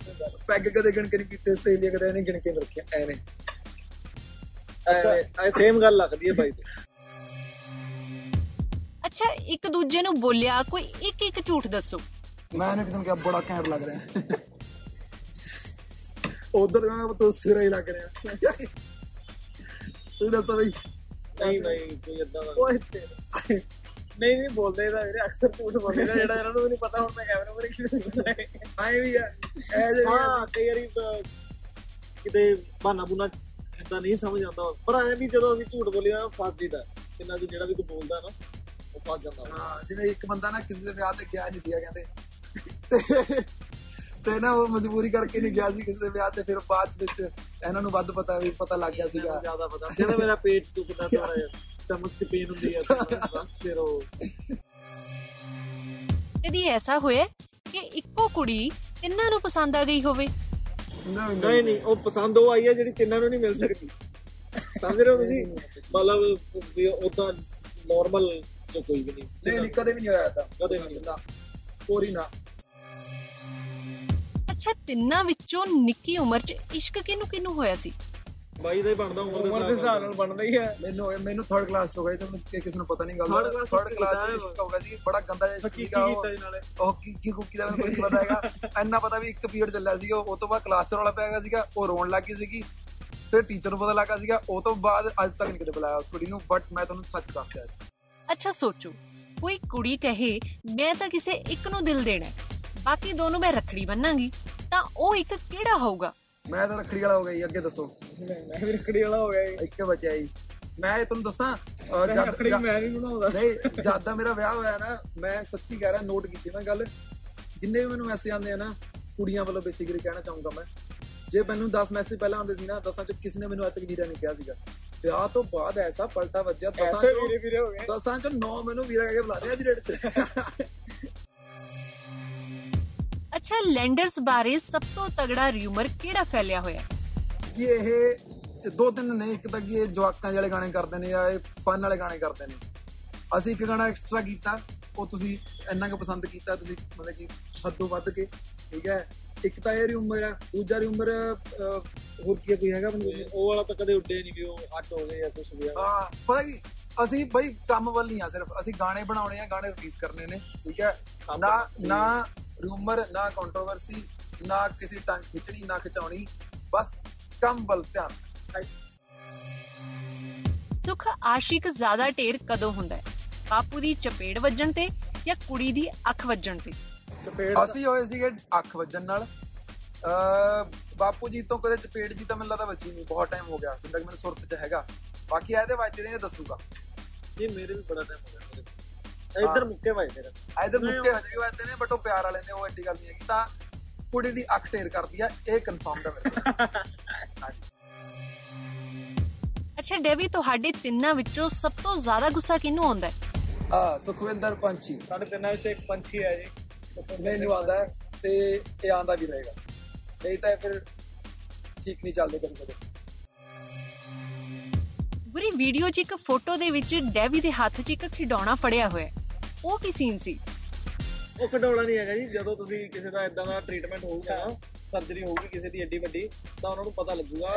ਪੈਗ 0.49 0.69
ਕਦੇ 0.69 0.91
ਗਿਣ 0.97 1.09
ਕੇ 1.09 1.17
ਨਹੀਂ 1.19 1.27
ਕੀਤੇ 1.29 1.51
ਆਸਟ੍ਰੇਲੀਆ 1.51 1.91
ਕਦੇ 1.91 2.07
ਇਹਨੇ 2.09 2.23
ਗਿਣ 2.23 2.39
ਕੇ 2.39 2.51
ਨਹੀਂ 2.51 2.61
ਰੱਖਿਆ 2.61 2.85
ਐਨੇ 2.99 3.15
ਐ 5.45 5.51
ਸੇਮ 5.59 5.81
ਗੱਲ 5.81 5.97
ਲੱਗਦੀ 5.97 6.29
ਹੈ 6.29 6.33
ਬਾਈ 6.35 6.51
ਤੇ। 6.51 6.63
ਅੱਛਾ 9.07 9.31
ਇੱਕ 9.55 9.67
ਦੂਜੇ 9.73 10.03
ਨੂੰ 10.03 10.15
ਬੋਲਿਆ 10.21 10.63
ਕੋਈ 10.71 10.83
ਇੱਕ 11.09 11.23
ਇੱਕ 11.23 11.41
ਝੂਠ 11.47 11.67
ਦੱਸੋ। 11.67 11.99
ਮੈਂ 12.57 12.71
ਇਹਨੂੰ 12.71 12.85
ਇੱਕਦਮ 12.85 13.03
ਕਿਹਾ 13.05 13.15
ਬੜਾ 13.25 13.41
ਘੈਂਟ 13.51 13.69
ਲੱਗ 13.69 13.83
ਰਿਹਾ। 13.85 14.23
ਉਧਰ 16.55 16.89
ਮੈਂ 16.91 17.15
ਤੋ 17.15 17.31
ਸਿਰਾ 17.31 17.61
ਹੀ 17.63 17.69
ਲੱਗ 17.69 17.89
ਰਿਹਾ। 17.89 18.53
ਤੂੰ 20.19 20.31
ਦੱਸ 20.31 20.51
ਬਈ। 20.51 20.71
ਨਹੀਂ 21.41 21.61
ਨਹੀਂ 21.63 21.97
ਕੋਈ 22.05 22.15
ਇਦਾਂ 22.15 22.43
ਦਾ 22.45 22.55
ਓਏ 22.59 22.79
ਤੇਰੇ। 22.93 23.61
ਨਹੀਂ 24.21 24.37
ਨਹੀਂ 24.37 24.49
ਬੋਲਦੇ 24.55 24.85
ਇਹਦਾ 24.87 25.01
ਵੀਰੇ 25.01 25.25
ਅਕਸਰ 25.25 25.49
ਝੂਠ 25.49 25.77
ਬੋਲਦੇ 25.83 26.05
ਨੇ 26.05 26.13
ਜਿਹੜਾ 26.15 26.35
ਇਹਨਾਂ 26.35 26.53
ਨੂੰ 26.53 26.63
ਵੀ 26.63 26.69
ਨਹੀਂ 26.69 26.79
ਪਤਾ 26.79 27.01
ਹੁਣ 27.03 27.11
ਮੈਂ 27.17 27.25
ਕੈਮਰੇ 27.25 27.51
ਮੂਹਰੇ 27.53 27.69
ਕੀ 27.69 27.83
ਦੱਸਣਾ 27.83 28.23
ਹੈ 28.29 28.47
ਆਏ 28.81 29.01
ਵੀ 29.01 29.15
ਆ 29.17 29.27
ਐ 29.77 29.93
ਜੇ 29.93 30.05
ਹਾਂ 30.07 30.47
ਕਈ 30.55 30.69
ਵਾਰੀ 30.69 30.87
ਕਿਤੇ 32.23 32.55
ਬਹਾਨਾ 32.83 33.05
ਬੁਨਾ 33.09 33.29
ਤਾਂ 33.91 34.01
ਨਹੀਂ 34.01 34.17
ਸਮਝ 34.17 34.43
ਆਉਂਦਾ। 34.45 34.63
ਪਰ 34.87 34.95
ਐ 34.97 35.15
ਵੀ 35.19 35.27
ਜਦੋਂ 35.29 35.55
ਅਸੀਂ 35.55 35.65
ਝੂਠ 35.65 35.89
ਬੋਲੀਦਾ 35.95 36.27
ਫਸ 36.39 36.55
ਜੀਦਾ 36.61 36.79
ਕਿੰਨਾ 37.19 37.37
ਵੀ 37.41 37.47
ਜਿਹੜਾ 37.47 37.65
ਵੀ 37.65 37.75
ਕੋਈ 37.75 37.85
ਬੋਲਦਾ 37.89 38.21
ਨਾ 38.21 38.29
ਉਹ 38.95 39.01
ਫਸ 39.01 39.23
ਜਾਂਦਾ। 39.23 39.45
ਹਾਂ 39.59 39.83
ਜਿਵੇਂ 39.89 40.11
ਇੱਕ 40.11 40.27
ਬੰਦਾ 40.27 40.51
ਨਾ 40.51 40.61
ਕਿਸੇ 40.61 40.85
ਦੇ 40.87 40.93
ਵਿਆਹ 40.93 41.13
ਤੇ 41.19 41.25
ਗਿਆ 41.33 41.49
ਨਹੀਂ 41.49 41.61
ਸੀਗਾ 41.61 41.79
ਕਹਿੰਦੇ। 41.81 42.05
ਤੇ 42.91 43.43
ਤੇ 44.25 44.39
ਨਾ 44.41 44.51
ਉਹ 44.53 44.69
ਮਜਬੂਰੀ 44.69 45.11
ਕਰਕੇ 45.11 45.41
ਨਹੀਂ 45.41 45.53
ਗਿਆ 45.53 45.71
ਸੀ 45.71 45.83
ਕਿਸੇ 45.83 45.99
ਦੇ 45.99 46.09
ਵਿਆਹ 46.11 46.31
ਤੇ 46.31 46.43
ਫਿਰ 46.43 46.59
ਬਾਅਦ 46.69 46.97
ਵਿੱਚ 47.01 47.21
ਇਹਨਾਂ 47.21 47.83
ਨੂੰ 47.83 47.91
ਵੱਧ 47.91 48.11
ਪਤਾ 48.11 48.39
ਵੀ 48.39 48.51
ਪਤਾ 48.59 48.77
ਲੱਗ 48.77 48.93
ਗਿਆ 48.93 49.07
ਸੀਗਾ। 49.07 49.23
ਸੀਗਾ 49.23 49.41
ਜ਼ਿਆਦਾ 49.41 49.67
ਪਤਾ। 49.67 49.89
ਕਹਿੰਦਾ 49.89 50.17
ਮੇਰਾ 50.17 50.35
ਪੇਟ 50.45 50.67
ਦੁਖਦਾ 50.77 51.09
ਥੋੜਾ 51.09 51.35
ਜਿਹਾ। 51.35 51.49
ਸਟਮਕ 51.89 52.13
ਚ 52.21 52.25
ਪੇਨ 52.25 52.51
ਹੁੰਦੀ 52.51 52.73
ਹੈ 52.77 53.05
ਤੇ 53.05 53.17
ਬਸ 53.17 53.59
ਫਿਰ 53.63 53.79
ਉਹ 53.79 54.03
ਕਦੀ 56.45 56.63
ਐਸਾ 56.69 56.99
ਹੋਇਆ 56.99 57.27
ਕਿ 57.73 57.79
ਇੱਕੋ 57.79 58.29
ਕੁੜੀ 58.29 58.71
ਤਿੰਨਾਂ 59.03 59.31
ਨੂੰ 59.31 59.41
ਪਸੰਦ 59.41 59.77
ਆ 59.77 59.85
ਗਈ 59.85 60.03
ਹੋਵੇ? 60.03 60.27
ਨਹੀਂ 61.09 61.37
ਨਹੀਂ। 61.37 61.63
ਨਹੀਂ 61.63 61.81
ਉਹ 61.81 61.97
ਪਸੰਦ 61.97 62.39
ਉਹ 62.39 62.51
ਆਈ 62.53 62.67
ਹੈ 62.69 62.73
ਜਿਹੜੀ 62.73 62.93
ਤਿੰਨਾਂ 62.93 63.21
ਨੂੰ 63.21 63.29
ਨਹੀਂ 63.31 63.41
ਮਿਲ 63.41 63.55
ਸਕਦੀ। 63.55 63.89
ਸਮਝ 64.81 65.01
ਰਹੇ 65.01 65.13
ਹੋ 65.13 65.17
ਤੁਸੀਂ? 65.17 65.47
ਮਤਲਬ 65.97 67.03
ਉਦਾਂ 67.05 67.33
ਨਾਰਮਲ 67.89 68.43
ਚ 68.75 68.79
ਕੋਈ 68.79 69.03
ਵੀ 69.03 69.13
ਨਹੀਂ। 69.13 69.25
ਨਹੀਂ 69.47 69.61
ਨਹੀਂ 69.61 69.71
ਕਦੇ 69.71 69.93
ਵੀ 69.93 70.01
ਨਹੀਂ 70.01 70.09
ਹੋਇਆ 70.09 70.29
ਤਾਂ। 70.29 70.43
ਕਦੇ 70.43 70.79
ਵੀ 70.79 70.95
ਨਹੀਂ। 70.95 71.01
ਨਾ 71.07 71.17
ਕੋਰੀ 71.87 72.13
ਨਾ। 72.13 72.29
ਅੱਛਾ 74.53 74.73
ਤਿੰਨਾਂ 74.87 75.25
ਵਿੱਚੋਂ 75.25 75.67
ਨਿੱਕੀ 75.67 76.17
ਉਮਰ 76.19 76.41
'ਚ 76.41 76.55
ਇਸ਼ਕ 76.75 76.99
ਕਿਹਨੂੰ 76.99 77.29
ਕਿਹਨੂੰ 77.29 77.53
ਹੋਇਆ 77.55 77.75
ਸੀ? 77.77 77.93
ਬਾਈ 78.63 78.81
ਦਾ 78.83 78.91
ਹੀ 78.91 78.95
ਬਣਦਾ 78.95 79.23
ਉਮਰ 79.23 79.47
ਉਮਰ 79.49 79.63
ਦੇ 79.63 79.73
ਹਿਸਾਬ 79.73 80.03
ਨਾਲ। 80.03 80.13
ਬਣਦਾ 80.15 80.45
ਹੀ 80.45 80.57
ਹੈ। 80.57 80.77
ਮੈਨੂੰ 80.81 81.11
ਮੈਨੂੰ 81.23 81.45
ਥਰਡ 81.45 81.65
ਕਲਾਸ 81.65 81.97
ਹੋ 81.99 82.05
ਗਈ 82.05 82.17
ਤਾਂ 82.17 82.27
ਕਿਸੇ 82.53 82.71
ਨੂੰ 82.77 82.87
ਪਤਾ 82.87 83.05
ਨਹੀਂ 83.05 83.17
ਗੱਲ 83.19 83.51
ਥਰਡ 83.67 83.93
ਕਲਾਸ 83.95 84.17
ਚ 84.17 84.31
ਹੈ। 84.31 84.69
ਗਿਆ 84.71 84.79
ਸੀ 84.81 84.97
ਬੜਾ 85.07 85.21
ਗੰਦਾ 85.21 85.47
ਜਿਹਾ 85.49 85.69
ਕੀ 85.69 85.85
ਸੀਗਾ 85.85 86.05
ਉਹ 86.05 86.11
ਕੀਤਾ 86.23 86.31
ਜੀ 86.31 86.43
ਨਾਲੇ। 86.43 86.61
ਉਹ 86.81 86.93
ਕੀ 86.95 87.13
ਕੀ 87.23 87.31
ਕੁੱਕੀ 87.31 87.59
ਦਾ 87.59 87.67
ਮੈਨੂੰ 87.67 87.79
ਕੋਈ 87.81 87.91
ਨਹੀਂ 87.91 88.03
ਪਤਾ 88.03 88.21
ਹੈਗਾ। 88.21 88.81
ਇੰਨਾ 88.81 88.99
ਪਤਾ 88.99 89.19
ਵੀ 89.19 89.29
ਇੱਕ 89.29 89.47
ਪੀਰੀਅਡ 89.47 89.71
ਚੱਲਿਆ 89.71 89.97
ਸੀਗਾ 89.99 90.17
ਉਹ 90.17 90.37
ਤੋਂ 90.37 90.49
ਬਾਅਦ 90.49 90.63
ਕਲਾਸ 90.63 90.89
ਚ 90.91 90.95
ਰੌਲਾ 90.95 91.11
ਪਿਆ 91.11 91.29
ਗਿਆ 91.29 91.41
ਸੀਗਾ 91.41 91.67
ਉਹ 91.77 91.87
ਰੋਣ 91.87 92.11
ਲੱਗ 92.11 92.23
ਗਈ 92.23 92.35
ਸੀਗੀ। 92.35 92.63
ਫਿਰ 93.31 93.43
ਟੀਚਰ 93.43 93.71
ਨੂੰ 93.71 93.79
ਪਤਾ 93.79 93.93
ਲੱਗਾ 93.93 94.17
ਸੀਗਾ 94.17 94.41
ਉਹ 94.51 94.61
ਤੋਂ 94.63 94.75
ਬਾਅਦ 94.77 95.09
ਅੱਜ 95.25 95.33
ਤੱਕ 95.39 95.49
ਨਹੀਂ 95.49 95.59
ਕਿਤੇ 95.59 95.71
ਬੁਲਾਇਆ 95.71 95.97
ਉਸ 95.97 96.07
ਕੁੜੀ 96.11 96.27
ਨੂੰ 96.27 96.41
ਬਟ 96.51 96.73
ਮੈਂ 96.73 96.85
ਤੁਹਾਨੂੰ 96.85 97.05
ਸੱਚ 97.05 97.31
ਦੱਸਿਆ 97.35 97.65
ਜੀ। 97.65 97.87
ਅੱਛਾ 98.29 98.53
ਸੋਚੋ। 98.53 98.93
ਕੋਈ 99.41 99.59
ਕੁੜੀ 99.71 99.97
ਕਹੇ 99.97 100.39
ਮੈਂ 100.77 100.95
ਤਾਂ 100.95 101.09
ਕਿਸੇ 101.09 101.33
ਇੱਕ 101.51 101.69
ਨੂੰ 101.69 101.85
ਦਿਲ 101.85 102.03
ਦੇਣਾ 102.05 102.27
ਹੈ, 102.27 102.33
ਬਾਕੀ 102.85 103.13
ਦੋਨੋਂ 103.13 103.41
ਮੈਂ 103.41 103.53
ਰੱਖੜੀ 103.53 103.85
ਬੰਨਾਂਗੀ। 103.87 104.31
ਤਾਂ 104.71 104.83
ਉਹ 104.97 105.15
ਇੱਕ 105.17 105.35
ਕਿਹੜਾ 105.51 105.77
ਹੋਊਗਾ? 105.77 106.13
ਮੈਂ 106.45 106.67
ਤਾਂ 106.69 106.79
ਰੱਖੜੀ 106.79 107.01
ਵਾਲਾ 107.01 107.17
ਹੋ 107.19 107.23
ਗਿਆ 107.25 107.33
ਜੀ 107.33 107.45
ਅੱਗੇ 107.45 107.61
ਦੱਸੋ। 107.61 107.91
ਮੈਂ 108.21 108.67
ਵੀ 108.67 108.73
ਰੱਖੜੀ 108.73 109.03
ਵਾਲਾ 109.03 109.17
ਹੋ 109.19 109.29
ਗਿਆ 109.29 109.47
ਜੀ 109.47 109.57
ਇੱਕ 109.65 109.83
ਬਚਿਆ 109.83 110.17
ਜੀ। 110.17 110.29
ਮੈਂ 110.81 110.99
ਇਹ 110.99 111.05
ਤੁਹਾਨੂੰ 111.05 111.25
ਦੱਸਾਂ 111.25 111.57
ਅਹ 111.57 112.07
ਜਦ 112.07 112.19
ਰੱਖੜੀ 112.19 112.51
ਮੈਂ 112.51 112.81
ਨਹੀਂ 112.81 113.01
ਬਣਾਉਂਦਾ। 113.01 113.29
ਨਹੀਂ 113.29 113.51
ਜਦ 113.83 114.03
ਦਾ 114.05 114.15
ਮੇਰਾ 114.15 114.33
ਵਿਆਹ 114.33 114.55
ਹੋਇਆ 114.55 114.79
ਨਾ 114.79 114.99
ਮੈਂ 115.19 115.45
ਸੱਚੀ 115.45 115.77
ਕਹਿ 115.77 115.93
ਰਿਹਾ 115.93 116.03
ਨੋਟ 116.03 116.27
ਕੀਤੀ 116.27 116.51
ਮੈਂ 116.51 116.63
ਗੱਲ। 116.63 116.87
ਜਿੰਨੇ 117.59 117.81
ਵੀ 117.81 117.87
ਮੈਨੂੰ 117.87 118.07
ਮੈਸੇਜ 118.07 118.33
ਆਉਂਦੇ 118.33 118.53
ਆ 118.53 118.57
ਨਾ 118.57 118.69
ਕੁੜੀਆਂ 119.17 119.45
ਵੱਲੋਂ 119.45 119.63
ਬੇਸਿਕਲੀ 119.63 119.99
ਕਹਿਣਾ 119.99 120.21
ਚਾਹੂੰਗਾ 120.21 120.51
ਮੈਂ। 120.57 120.65
ਜੇ 121.31 121.43
ਮੈਨੂੰ 121.43 121.71
10 121.71 121.93
ਮੈਸੇਜ 121.93 122.19
ਪਹਿਲਾਂ 122.19 122.39
ਆਉਂਦੇ 122.39 122.55
ਸੀ 122.55 122.67
ਨਾ 122.67 122.81
ਦਸਾਂ 122.81 123.05
ਚ 123.05 123.13
ਕਿਸੇ 123.13 123.41
ਨੇ 123.41 123.47
ਮੈਨੂੰ 123.47 123.67
ਅੱਜ 123.67 123.75
ਤੱਕ 123.75 123.85
ਵੀਰਾ 123.85 124.05
ਨਹੀਂ 124.05 124.17
ਕਿਹਾ 124.17 124.35
ਸੀਗਾ। 124.35 124.55
ਵਿਆਹ 125.03 125.29
ਤੋਂ 125.29 125.45
ਬਾਅਦ 125.45 125.79
ਐਸਾ 125.79 126.07
ਪਲਟਾ 126.07 126.43
ਵੱਜਿਆ 126.43 126.71
ਦਸਾਂ 126.71 126.87
ਐਸੇ 126.87 127.15
ਚੋਂ 127.15 127.23
ਵੀਰੇ 127.23 127.39
ਵੀਰੇ 127.39 127.59
ਹੋ 127.59 127.71
ਗਏ। 127.71 127.79
ਦਸਾਂ 127.79 128.19
ਚ 128.19 128.27
9 128.27 128.63
ਮੈਨੂੰ 128.65 128.85
ਵੀਰਾ 128.85 129.05
ਕਹਿ 129.05 129.15
ਕੇ 129.15 129.21
ਬੁਲਾ 129.21 129.39
ਰਹੇ 129.39 129.51
ਆ 129.51 129.55
ਦੀ 129.55 129.65
ਰੇਟ 129.65 129.81
ਚ। 129.81 129.93
ਅੱਛਾ 133.37 133.55
ਲੈਂਡਰਸ 133.67 134.21
ਬਾਰੇ 134.21 134.57
ਸਭ 134.59 134.83
ਤੋਂ 134.95 135.09
ਤਗੜਾ 135.09 135.53
ਰਿਊਮਰ 135.53 135.89
ਕਿਹੜਾ 136.03 136.25
ਫੈਲਿਆ 136.25 136.61
ਹੋਇਆ? 136.61 136.81
ਹੈ? 136.81 136.98
ਕਿ 137.59 137.65
ਇਹ 137.65 138.71
ਦੋ 138.71 138.91
ਤਿੰਨ 138.91 139.17
ਨੇ 139.17 139.31
ਇੱਕ 139.33 139.47
ਤਾਂ 139.49 139.61
ਕਿ 139.61 139.75
ਇਹ 139.75 139.87
ਜਵਾਕਾਂ 139.87 140.33
ਵਾਲੇ 140.33 140.49
ਗਾਣੇ 140.51 140.71
ਕਰਦੇ 140.73 140.99
ਨੇ 140.99 141.09
ਜਾਂ 141.09 141.29
ਇਹ 141.31 141.39
ਫਨ 141.39 141.83
ਵਾਲੇ 141.83 141.97
ਗਾਣੇ 141.97 142.19
ਕਰਦੇ 142.19 142.47
ਨੇ। 142.47 142.55
ਅਸੀਂ 143.39 143.53
ਇੱਕ 143.53 143.65
ਗਾਣਾ 143.65 143.87
ਐਕਸਟਰਾ 143.89 144.21
ਕੀਤਾ 144.21 144.59
ਉਹ 144.99 145.07
ਤੁਸੀਂ 145.07 145.37
ਇੰਨਾ 145.73 145.89
ਕੁ 145.89 145.97
ਪਸੰਦ 145.97 146.27
ਕੀਤਾ 146.27 146.57
ਤੁਸੀਂ 146.57 146.77
ਮਤਲਬ 146.99 147.15
ਕਿ 147.15 147.27
ਹੱਦੋਂ 147.67 147.89
ਵੱਧ 147.89 148.09
ਕੇ 148.11 148.27
ਠੀਕ 148.71 148.87
ਹੈ? 148.89 149.09
ਇੱਕ 149.45 149.61
ਤਾਂ 149.61 149.73
ਇਹ 149.73 149.87
ਰਿਊਮਰ 149.89 150.23
ਆ 150.23 150.31
ਦੂਜਾ 150.53 150.79
ਰਿਊਮਰ 150.81 151.09
ਹੋਰ 152.27 152.39
ਕੀ 152.47 152.57
ਕੋਈ 152.57 152.73
ਹੈਗਾ 152.73 152.91
ਬੰਦੇ 152.91 153.25
ਉਹ 153.33 153.49
ਵਾਲਾ 153.49 153.63
ਤਾਂ 153.63 153.75
ਕਦੇ 153.75 153.95
ਉੱਡੇ 153.95 154.23
ਨਹੀਂ 154.23 154.33
ਵੀ 154.33 154.43
ਉਹ 154.43 154.59
ਅੱਡ 154.79 154.87
ਹੋ 154.93 155.07
ਗਏ 155.07 155.19
ਜਾਂ 155.19 155.31
ਕੁਝ 155.31 155.47
ਵੀ। 155.55 155.69
ਹਾਂ 155.69 156.11
ਪਤਾ 156.27 156.43
ਕੀ 156.43 156.61
ਅਸੀਂ 157.05 157.25
ਬਈ 157.27 157.53
ਕੰਮ 157.69 157.91
ਵੱਲ 157.91 158.07
ਨਹੀਂ 158.07 158.23
ਆ 158.23 158.29
ਸਿਰਫ 158.29 158.49
ਅਸੀਂ 158.61 158.73
ਗਾਣੇ 158.81 159.05
ਬਣਾਉਣੇ 159.05 159.39
ਆ 159.41 159.47
ਗਾਣੇ 159.47 159.69
ਰਿਲੀਜ਼ 159.69 159.99
ਕਰਨੇ 159.99 160.27
ਨੇ 160.27 160.41
ਠੀਕ 160.65 160.81
ਹੈ? 160.81 160.97
ਨਾ 161.39 161.69
ਨਾ 161.81 162.25
ਰਿਊਮਰ 162.63 163.07
ਨਾ 163.11 163.29
ਕੰਟਰੋਵਰਸੀ 163.31 164.03
ਨਾ 164.47 164.67
ਕਿਸੇ 164.69 164.99
ਟੰਗ 165.07 165.23
ਖਿੱਚਣੀ 165.23 165.63
ਨਾ 165.67 165.79
ਖਿਚਾਉਣੀ 165.79 166.27
ਬਸ 166.73 166.91
ਕੰਮ 167.41 167.65
ਵੱਲ 167.65 167.83
ਧਿਆਨ 167.83 168.65
ਸੁਖ 170.77 171.07
ਆਸ਼ਿਕ 171.27 171.69
ਜ਼ਿਆਦਾ 171.69 172.11
ਢੇਰ 172.11 172.39
ਕਦੋਂ 172.49 172.73
ਹੁੰਦਾ 172.73 172.97
ਹੈ? 172.97 173.03
ਬਾਪੂ 173.51 173.81
ਦੀ 173.81 173.95
ਚਪੇੜ 173.95 174.39
ਵੱਜਣ 174.39 174.73
ਤੇ 174.73 174.89
ਜਾਂ 175.27 175.35
ਕੁੜੀ 175.49 175.73
ਦੀ 175.73 175.89
ਅੱਖ 176.11 176.27
ਵੱਜਣ 176.27 176.59
ਤੇ? 176.59 176.73
ਚਪੇੜ 177.25 177.65
ਅਸੀਂ 177.65 177.87
ਹੋਏ 177.87 178.05
ਸੀਗੇ 178.05 178.29
ਅੱਖ 178.59 178.77
ਵੱਜਣ 178.77 179.03
ਨਾਲ। 179.03 179.27
ਅ 180.05 180.65
ਬਾਪੂ 180.97 181.29
ਜੀ 181.29 181.43
ਤੋਂ 181.43 181.59
ਕਦੇ 181.59 181.77
ਚਪੇੜ 181.77 182.13
ਜੀ 182.13 182.25
ਤਾਂ 182.25 182.37
ਮੈਨੂੰ 182.37 182.51
ਲੱਗਦਾ 182.51 182.65
ਵੱਜੀ 182.65 182.91
ਨਹੀਂ 182.93 183.05
ਬਹੁਤ 183.09 183.31
ਟਾਈਮ 183.31 183.49
ਹੋ 183.49 183.59
ਗਿਆ 183.59 183.75
ਜਿੰਦਾ 183.75 183.99
ਤੱਕ 183.99 184.07
ਮੈਨੂੰ 184.07 184.19
ਸੁਰਤ 184.19 184.45
'ਚ 184.47 184.55
ਹੈਗਾ। 184.55 184.87
ਬਾਕੀ 185.31 185.53
ਇਹਦੇ 185.53 185.75
ਵੱਜਦੇ 185.75 186.03
ਨੇ 186.03 186.11
ਇਹ 186.11 186.19
ਦੱਸੂਗਾ। 186.19 186.59
ਨਹੀਂ 187.39 187.49
ਮੇਰੇ 187.49 187.75
ਵੀ 187.75 187.83
ਬੜਾ 187.83 188.03
ਟਾਈਮ 188.03 188.21
ਹੋ 188.21 188.53
ਗਿਆ 188.55 188.63
ਇੱਧਰ 189.43 189.65
ਮੁੱਕੇ 189.65 189.93
ਭਾਈ 189.93 190.09
ਮੇਰੇ 190.17 190.29
ਇਧਰ 190.67 190.79
ਮੁੱਕੇ 190.79 191.11
ਵੱਜਦੇ 191.39 191.65
ਨੇ 191.65 191.75
ਬਟ 191.79 191.93
ਉਹ 191.93 191.99
ਪਿਆਰ 191.99 192.23
ਵਾਲੇ 192.25 192.39
ਨੇ 192.39 192.53
ਉਹ 192.53 192.67
ਐਡੀ 192.67 192.87
ਗੱਲ 192.87 192.95
ਨਹੀਂ 193.01 193.09
ਹੈਗੀ। 193.09 193.25
ਤਾਂ 193.29 193.47
ਕੁੜੀ 194.13 194.31
ਦੀ 194.33 194.45
ਅੱਖ 194.57 194.67
ਟੇਰ 194.67 194.89
ਕਰਦੀ 194.89 195.21
ਆ 195.21 195.29
ਇਹ 195.49 195.61
ਕਨਫਰਮ 195.61 195.99
ਹੈ 196.07 196.11
ਮੇਰੇ। 196.11 196.31
ਅੱਛਾ 199.79 199.97
ਡੇਵੀ 199.97 200.29
ਤੁਹਾਡੇ 200.29 200.73
ਤਿੰਨਾਂ 200.73 201.15
ਵਿੱਚੋਂ 201.15 201.49
ਸਭ 201.49 201.73
ਤੋਂ 201.83 201.97
ਜ਼ਿਆਦਾ 201.97 202.31
ਗੁੱਸਾ 202.31 202.57
ਕਿਹਨੂੰ 202.59 202.85
ਆਉਂਦਾ 202.85 203.09
ਹੈ? 203.09 203.13
ਆ 203.75 203.99
ਸੁਖਵਿੰਦਰ 203.99 204.55
ਪੰਛੀ। 204.55 204.99
ਸਾਡੇ 205.09 205.27
ਤਿੰਨਾਂ 205.27 205.51
ਵਿੱਚ 205.51 205.67
ਇੱਕ 205.67 205.81
ਪੰਛੀ 205.89 206.23
ਹੈ 206.23 206.31
ਜੀ। 206.31 206.47
ਮੈਨੂੰ 207.23 207.53
ਆਉਂਦਾ 207.55 207.75
ਹੈ 207.77 207.95
ਤੇ 208.23 208.31
ਇਹ 208.85 208.91
ਆਂਦਾ 208.93 209.15
ਵੀ 209.15 209.27
ਰਹੇਗਾ। 209.27 209.53
ਨਹੀਂ 210.25 210.39
ਤਾਂ 210.39 210.51
ਇਹ 210.51 210.57
ਫਿਰ 210.57 210.81
ਠੀਕ 211.85 211.99
ਨਹੀਂ 212.05 212.13
ਚੱਲਦੇ 212.15 212.39
ਕਦੇ 212.39 212.55
ਕਦੇ। 212.55 212.73
ਗੁਰੀ 215.29 215.51
ਵੀਡੀਓ 215.57 215.89
'ਚ 215.91 215.99
ਇੱਕ 215.99 216.15
ਫੋਟੋ 216.17 216.57
ਦੇ 216.57 216.71
ਵਿੱਚ 216.71 216.95
ਡੈਵੀ 217.13 217.41
ਦੇ 217.41 217.51
ਹੱਥ 217.53 217.81
'ਚ 217.81 217.91
ਇੱਕ 217.91 218.07
ਖਿਡੌਣਾ 218.13 218.55
ਫੜਿਆ 218.55 218.89
ਹੋਇਆ 218.89 219.07
ਹੈ। 219.07 219.13
ਉਹ 219.65 219.79
ਕੀ 219.79 219.91
ਸੀਨ 219.93 220.19
ਸੀ? 220.19 220.39
ਉਹ 221.41 221.49
ਕਢਾਉਣਾ 221.49 221.83
ਨਹੀਂ 221.83 221.99
ਹੈਗਾ 221.99 222.15
ਜੀ। 222.15 222.27
ਜਦੋਂ 222.27 222.57
ਤੁਸੀਂ 222.57 222.89
ਕਿਸੇ 222.91 223.11
ਦਾ 223.11 223.25
ਇਦਾਂ 223.25 223.47
ਦਾ 223.47 223.61
ਟ੍ਰੀਟਮੈਂਟ 223.61 224.05
ਹੋਊਗਾ 224.05 224.37
ਨਾ 224.37 224.55
ਸਰਜਰੀ 224.91 225.23
ਹੋਊਗੀ 225.23 225.49
ਕਿਸੇ 225.49 225.71
ਦੀ 225.71 225.81
ਐਡੀ 225.83 225.99
ਵੱਡੀ 225.99 226.29
ਤਾਂ 226.63 226.71
ਉਹਨਾਂ 226.71 226.85
ਨੂੰ 226.85 226.93
ਪਤਾ 226.95 227.15
ਲੱਗੂਗਾ 227.15 227.55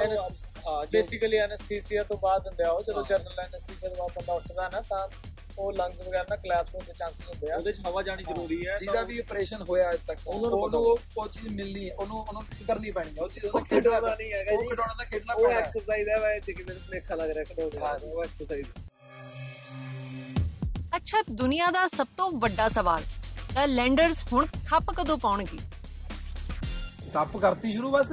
ਉਹ 0.66 0.86
ਬੇਸਿਕਲੀ 0.92 1.38
ਐਨਸਥੀਸੀਆ 1.38 2.04
ਤੋਂ 2.04 2.18
ਬਾਅਦ 2.18 2.48
ਹੁੰਦੇ 2.48 2.64
ਆ 2.64 2.70
ਉਹ 2.72 2.84
ਜਦੋਂ 2.84 3.04
ਜਨਰਲ 3.06 3.40
ਐਨਸਥੀਸੀਆ 3.40 3.90
ਤੋਂ 3.90 3.96
ਬਾਅਦ 4.00 4.12
ਬੰਦਾ 4.18 4.34
ਉੱਠਦਾ 4.34 4.70
ਨਾ 4.70 4.82
ਤਾਂ 4.90 5.08
ਉਹ 5.58 5.72
ਲੰਗਸ 5.74 6.08
ਵਗੈਰਾ 6.08 6.26
ਨਾ 6.30 6.36
ਕਲੈਪਸ 6.36 6.76
ਹੋਣ 6.76 6.84
ਦੇ 6.84 6.94
ਚਾਂਸਸ 6.98 7.28
ਹੁੰਦੇ 7.30 7.52
ਆ 7.52 7.56
ਉਹਦੇ 7.56 7.72
'ਚ 7.74 7.80
ਹਵਾ 7.88 8.02
ਜਾਣੀ 8.04 8.24
ਜ਼ਰੂਰੀ 8.24 8.66
ਹੈ 8.68 8.78
ਜਿਹਦਾ 8.78 9.02
ਵੀ 9.02 9.20
ਆਪਰੇਸ਼ਨ 9.20 9.64
ਹੋਇਆ 9.70 9.90
ਅੱਜ 9.92 10.00
ਤੱਕ 10.08 10.20
ਉਹਨਾਂ 10.28 10.52
ਉਹ 10.52 11.00
ਉਹ 11.18 11.28
ਚੀਜ਼ 11.28 11.48
ਮਿਲਣੀ 11.48 11.90
ਹੈ 11.90 11.96
ਉਹਨੂੰ 11.96 12.20
ਉਹਨੂੰ 12.20 12.44
ਕਰਨੀ 12.68 12.92
ਪੈਣੀ 12.92 13.10
ਹੈ 13.10 13.22
ਉਹ 13.22 13.30
ਚੀਜ਼ 13.30 13.46
ਉਹਨੂੰ 13.46 13.66
ਖੇਡਣਾ 13.66 13.96
ਖਿਡੌਣਾ 13.96 14.16
ਨਹੀਂ 14.16 14.32
ਹੈਗਾ 14.34 14.52
ਉਹ। 14.52 14.70
ਖਿਡੌਣਾ 14.70 14.94
ਦਾ 14.98 15.04
ਖੇਡਣਾ 15.06 15.34
ਉਹ 15.34 15.40
ਪੈਣਾ 15.40 15.56
ਹੈ। 15.56 15.60
ਐਕਸਰਸਾਈਜ਼ 15.62 16.10
ਹੈ 16.10 16.20
ਵੈ 16.20 16.38
ਜੇ 16.40 16.54
ਕਿਸੇ 16.54 16.74
ਨੂੰ 16.74 16.82
ਭੁਲੇਖਾ 16.82 17.16
ਲੱਗ 17.16 17.30
ਰਿਹਾ। 17.30 17.44
ਦਾ 17.70 17.98
ਉਹ 18.04 18.24
ਐਕਸਰਸਾਈਜ਼ 18.24 18.68
ਅੱਛਾ 20.96 21.22
ਦੁਨੀਆ 21.32 21.66
ਦਾ 21.72 21.88
ਸਭ 21.88 22.08
ਤੋਂ 22.18 22.32
ਵੱਡਾ 22.40 22.68
ਸਵਾਲ 22.70 23.04
ਤਾਂ 23.56 23.68
ਲੈਂਡਰਸ 23.68 24.24
ਹੁਣ 24.34 24.48
ਖੱਪ 24.68 24.92
ਕਦੋਂ 24.98 25.18
ਪਾਉਣਗੇ 25.18 25.58
ਖੱਪ 27.14 27.36
ਕਰਤੀ 27.38 27.72
ਸ਼ੁਰੂ 27.72 27.92
ਬਸ 27.92 28.12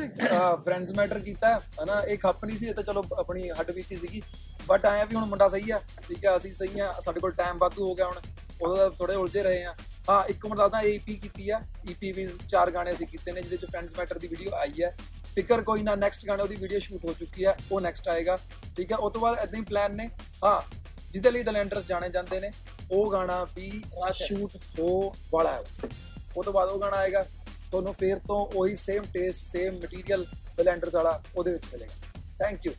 ਫਰੈਂਡਸ 0.65 0.91
ਮੈਟਰ 0.97 1.19
ਕੀਤਾ 1.21 1.59
ਹਨਾ 1.83 2.01
ਇਹ 2.03 2.19
ਖੱਪ 2.19 2.45
ਨਹੀਂ 2.45 2.59
ਸੀ 2.59 2.67
ਇਹ 2.69 2.75
ਤਾਂ 2.75 2.83
ਚਲੋ 2.85 3.05
ਆਪਣੀ 3.19 3.49
ਹੱਡ 3.51 3.71
ਬੀਤੀ 3.73 3.97
ਸੀਗੀ। 3.97 4.23
ਬਟ 4.67 4.87
ਆਇਆ 4.87 5.05
ਵੀ 5.05 5.17
ਹੁਣ 5.17 5.25
ਮੁੰਡਾ 5.27 5.49
ਸਹੀ 5.49 5.71
ਆ 5.71 5.79
ਠੀਕ 6.09 6.25
ਆ 6.27 6.37
ਅਸੀਂ 6.37 6.53
ਸਹੀ 6.55 6.81
ਆ 6.81 6.91
ਸਾਡੇ 7.05 7.21
ਕੋਲ 7.21 7.33
ਟਾਈਮ 7.33 7.59
ਵਾਧੂ 7.59 7.89
ਹੋ 7.89 7.95
ਗਿਆ 7.95 8.07
ਹੁਣ 8.07 8.17
ਉਹਦਾ 8.63 8.89
ਥੋੜੇ 8.99 9.15
ਉਲਝੇ 9.15 9.43
ਰਹੇ 9.43 9.63
ਆ। 9.65 9.75
ਹਾਂ 10.11 10.23
ਇੱਕ 10.31 10.45
ਮਿੰਟ 10.47 10.59
ਦੱਸਦਾ 10.59 10.81
ਏਪੀ 10.89 11.15
ਕੀਤੀ 11.17 11.49
ਆ 11.51 11.61
ਈਪੀ 11.91 12.11
ਵੀ 12.13 12.27
ਚਾਰ 12.49 12.71
ਗਾਣੇ 12.71 12.93
ਅਸੀਂ 12.93 13.07
ਕੀਤੇ 13.07 13.33
ਨੇ 13.33 13.43
ਜਿਹਦੇ 13.43 13.57
ਚ 13.57 13.71
ਫਰੈਂਡਸ 13.71 13.95
ਮੈਟਰ 13.99 14.19
ਦੀ 14.19 14.29
ਵੀਡੀਓ 14.29 14.51
ਆਈ 14.57 14.83
ਹੈ 14.83 14.95
ਫਿਕਰ 15.35 15.63
ਕੋਈ 15.63 15.83
ਨਾ 15.83 15.95
ਨੈਕਸਟ 15.95 16.27
ਗਾਣੇ 16.29 16.43
ਉਹਦੀ 16.43 16.57
ਵੀਡੀਓ 16.61 16.79
ਸ਼ੂਟ 16.79 17.05
ਹੋ 17.05 17.13
ਚੁੱਕੀ 17.19 17.45
ਆ 17.45 17.55
ਉਹ 17.73 17.81
ਨੈਕਸਟ 17.81 18.09
ਆਏਗਾ 18.09 18.37
ਠੀਕ 18.77 18.93
ਆ 18.93 18.97
ਉਸ 18.97 19.13
ਤੋਂ 19.13 19.21
ਬਾਅਦ 19.21 19.39
ਇਦਾਂ 19.45 19.59
ਹੀ 19.59 19.65
ਪਲਾਨ 19.65 19.95
ਨੇ। 19.97 20.09
ਹਾਂ 20.45 20.61
ਜਿਹਦੇ 21.13 21.31
ਲਈ 21.31 21.43
ਦਲੈਂਡਰਸ 21.43 21.87
ਜਾਣੇ 21.87 22.09
ਜਾਂਦੇ 22.11 22.41
ਨੇ 22.41 22.51
ਉਹ 22.93 23.11
ਗਾਣਾ 23.13 23.45
ਵੀ 23.57 23.71
ਸ਼ੂਟ 24.15 24.57
ਹੋ 24.79 25.13
ਵਾਲਾ 25.33 25.53
ਹੈ। 25.53 25.89
ਉਹ 26.37 26.45
ਤੋਂ 26.45 26.53
ਬਾਅਦ 26.53 26.69
ਉਹ 26.71 26.81
ਗਾਣਾ 26.81 26.97
ਆਏਗਾ 26.97 27.21
ਤੁਹਾਨੂੰ 27.71 27.95
ਫੇਰ 27.95 28.19
ਤੋਂ 28.19 28.37
ਉਹੀ 28.55 28.75
same 28.75 29.05
taste 29.15 29.41
same 29.53 29.75
material 29.75 30.27
blenders 30.57 30.95
ਵਾਲਾ 30.95 31.23
ਉਹਦੇ 31.37 31.53
ਵਿੱਚ 31.53 31.67
ਮਿਲੇਗਾ। 31.73 32.21
Thank 32.39 32.67
you 32.67 32.73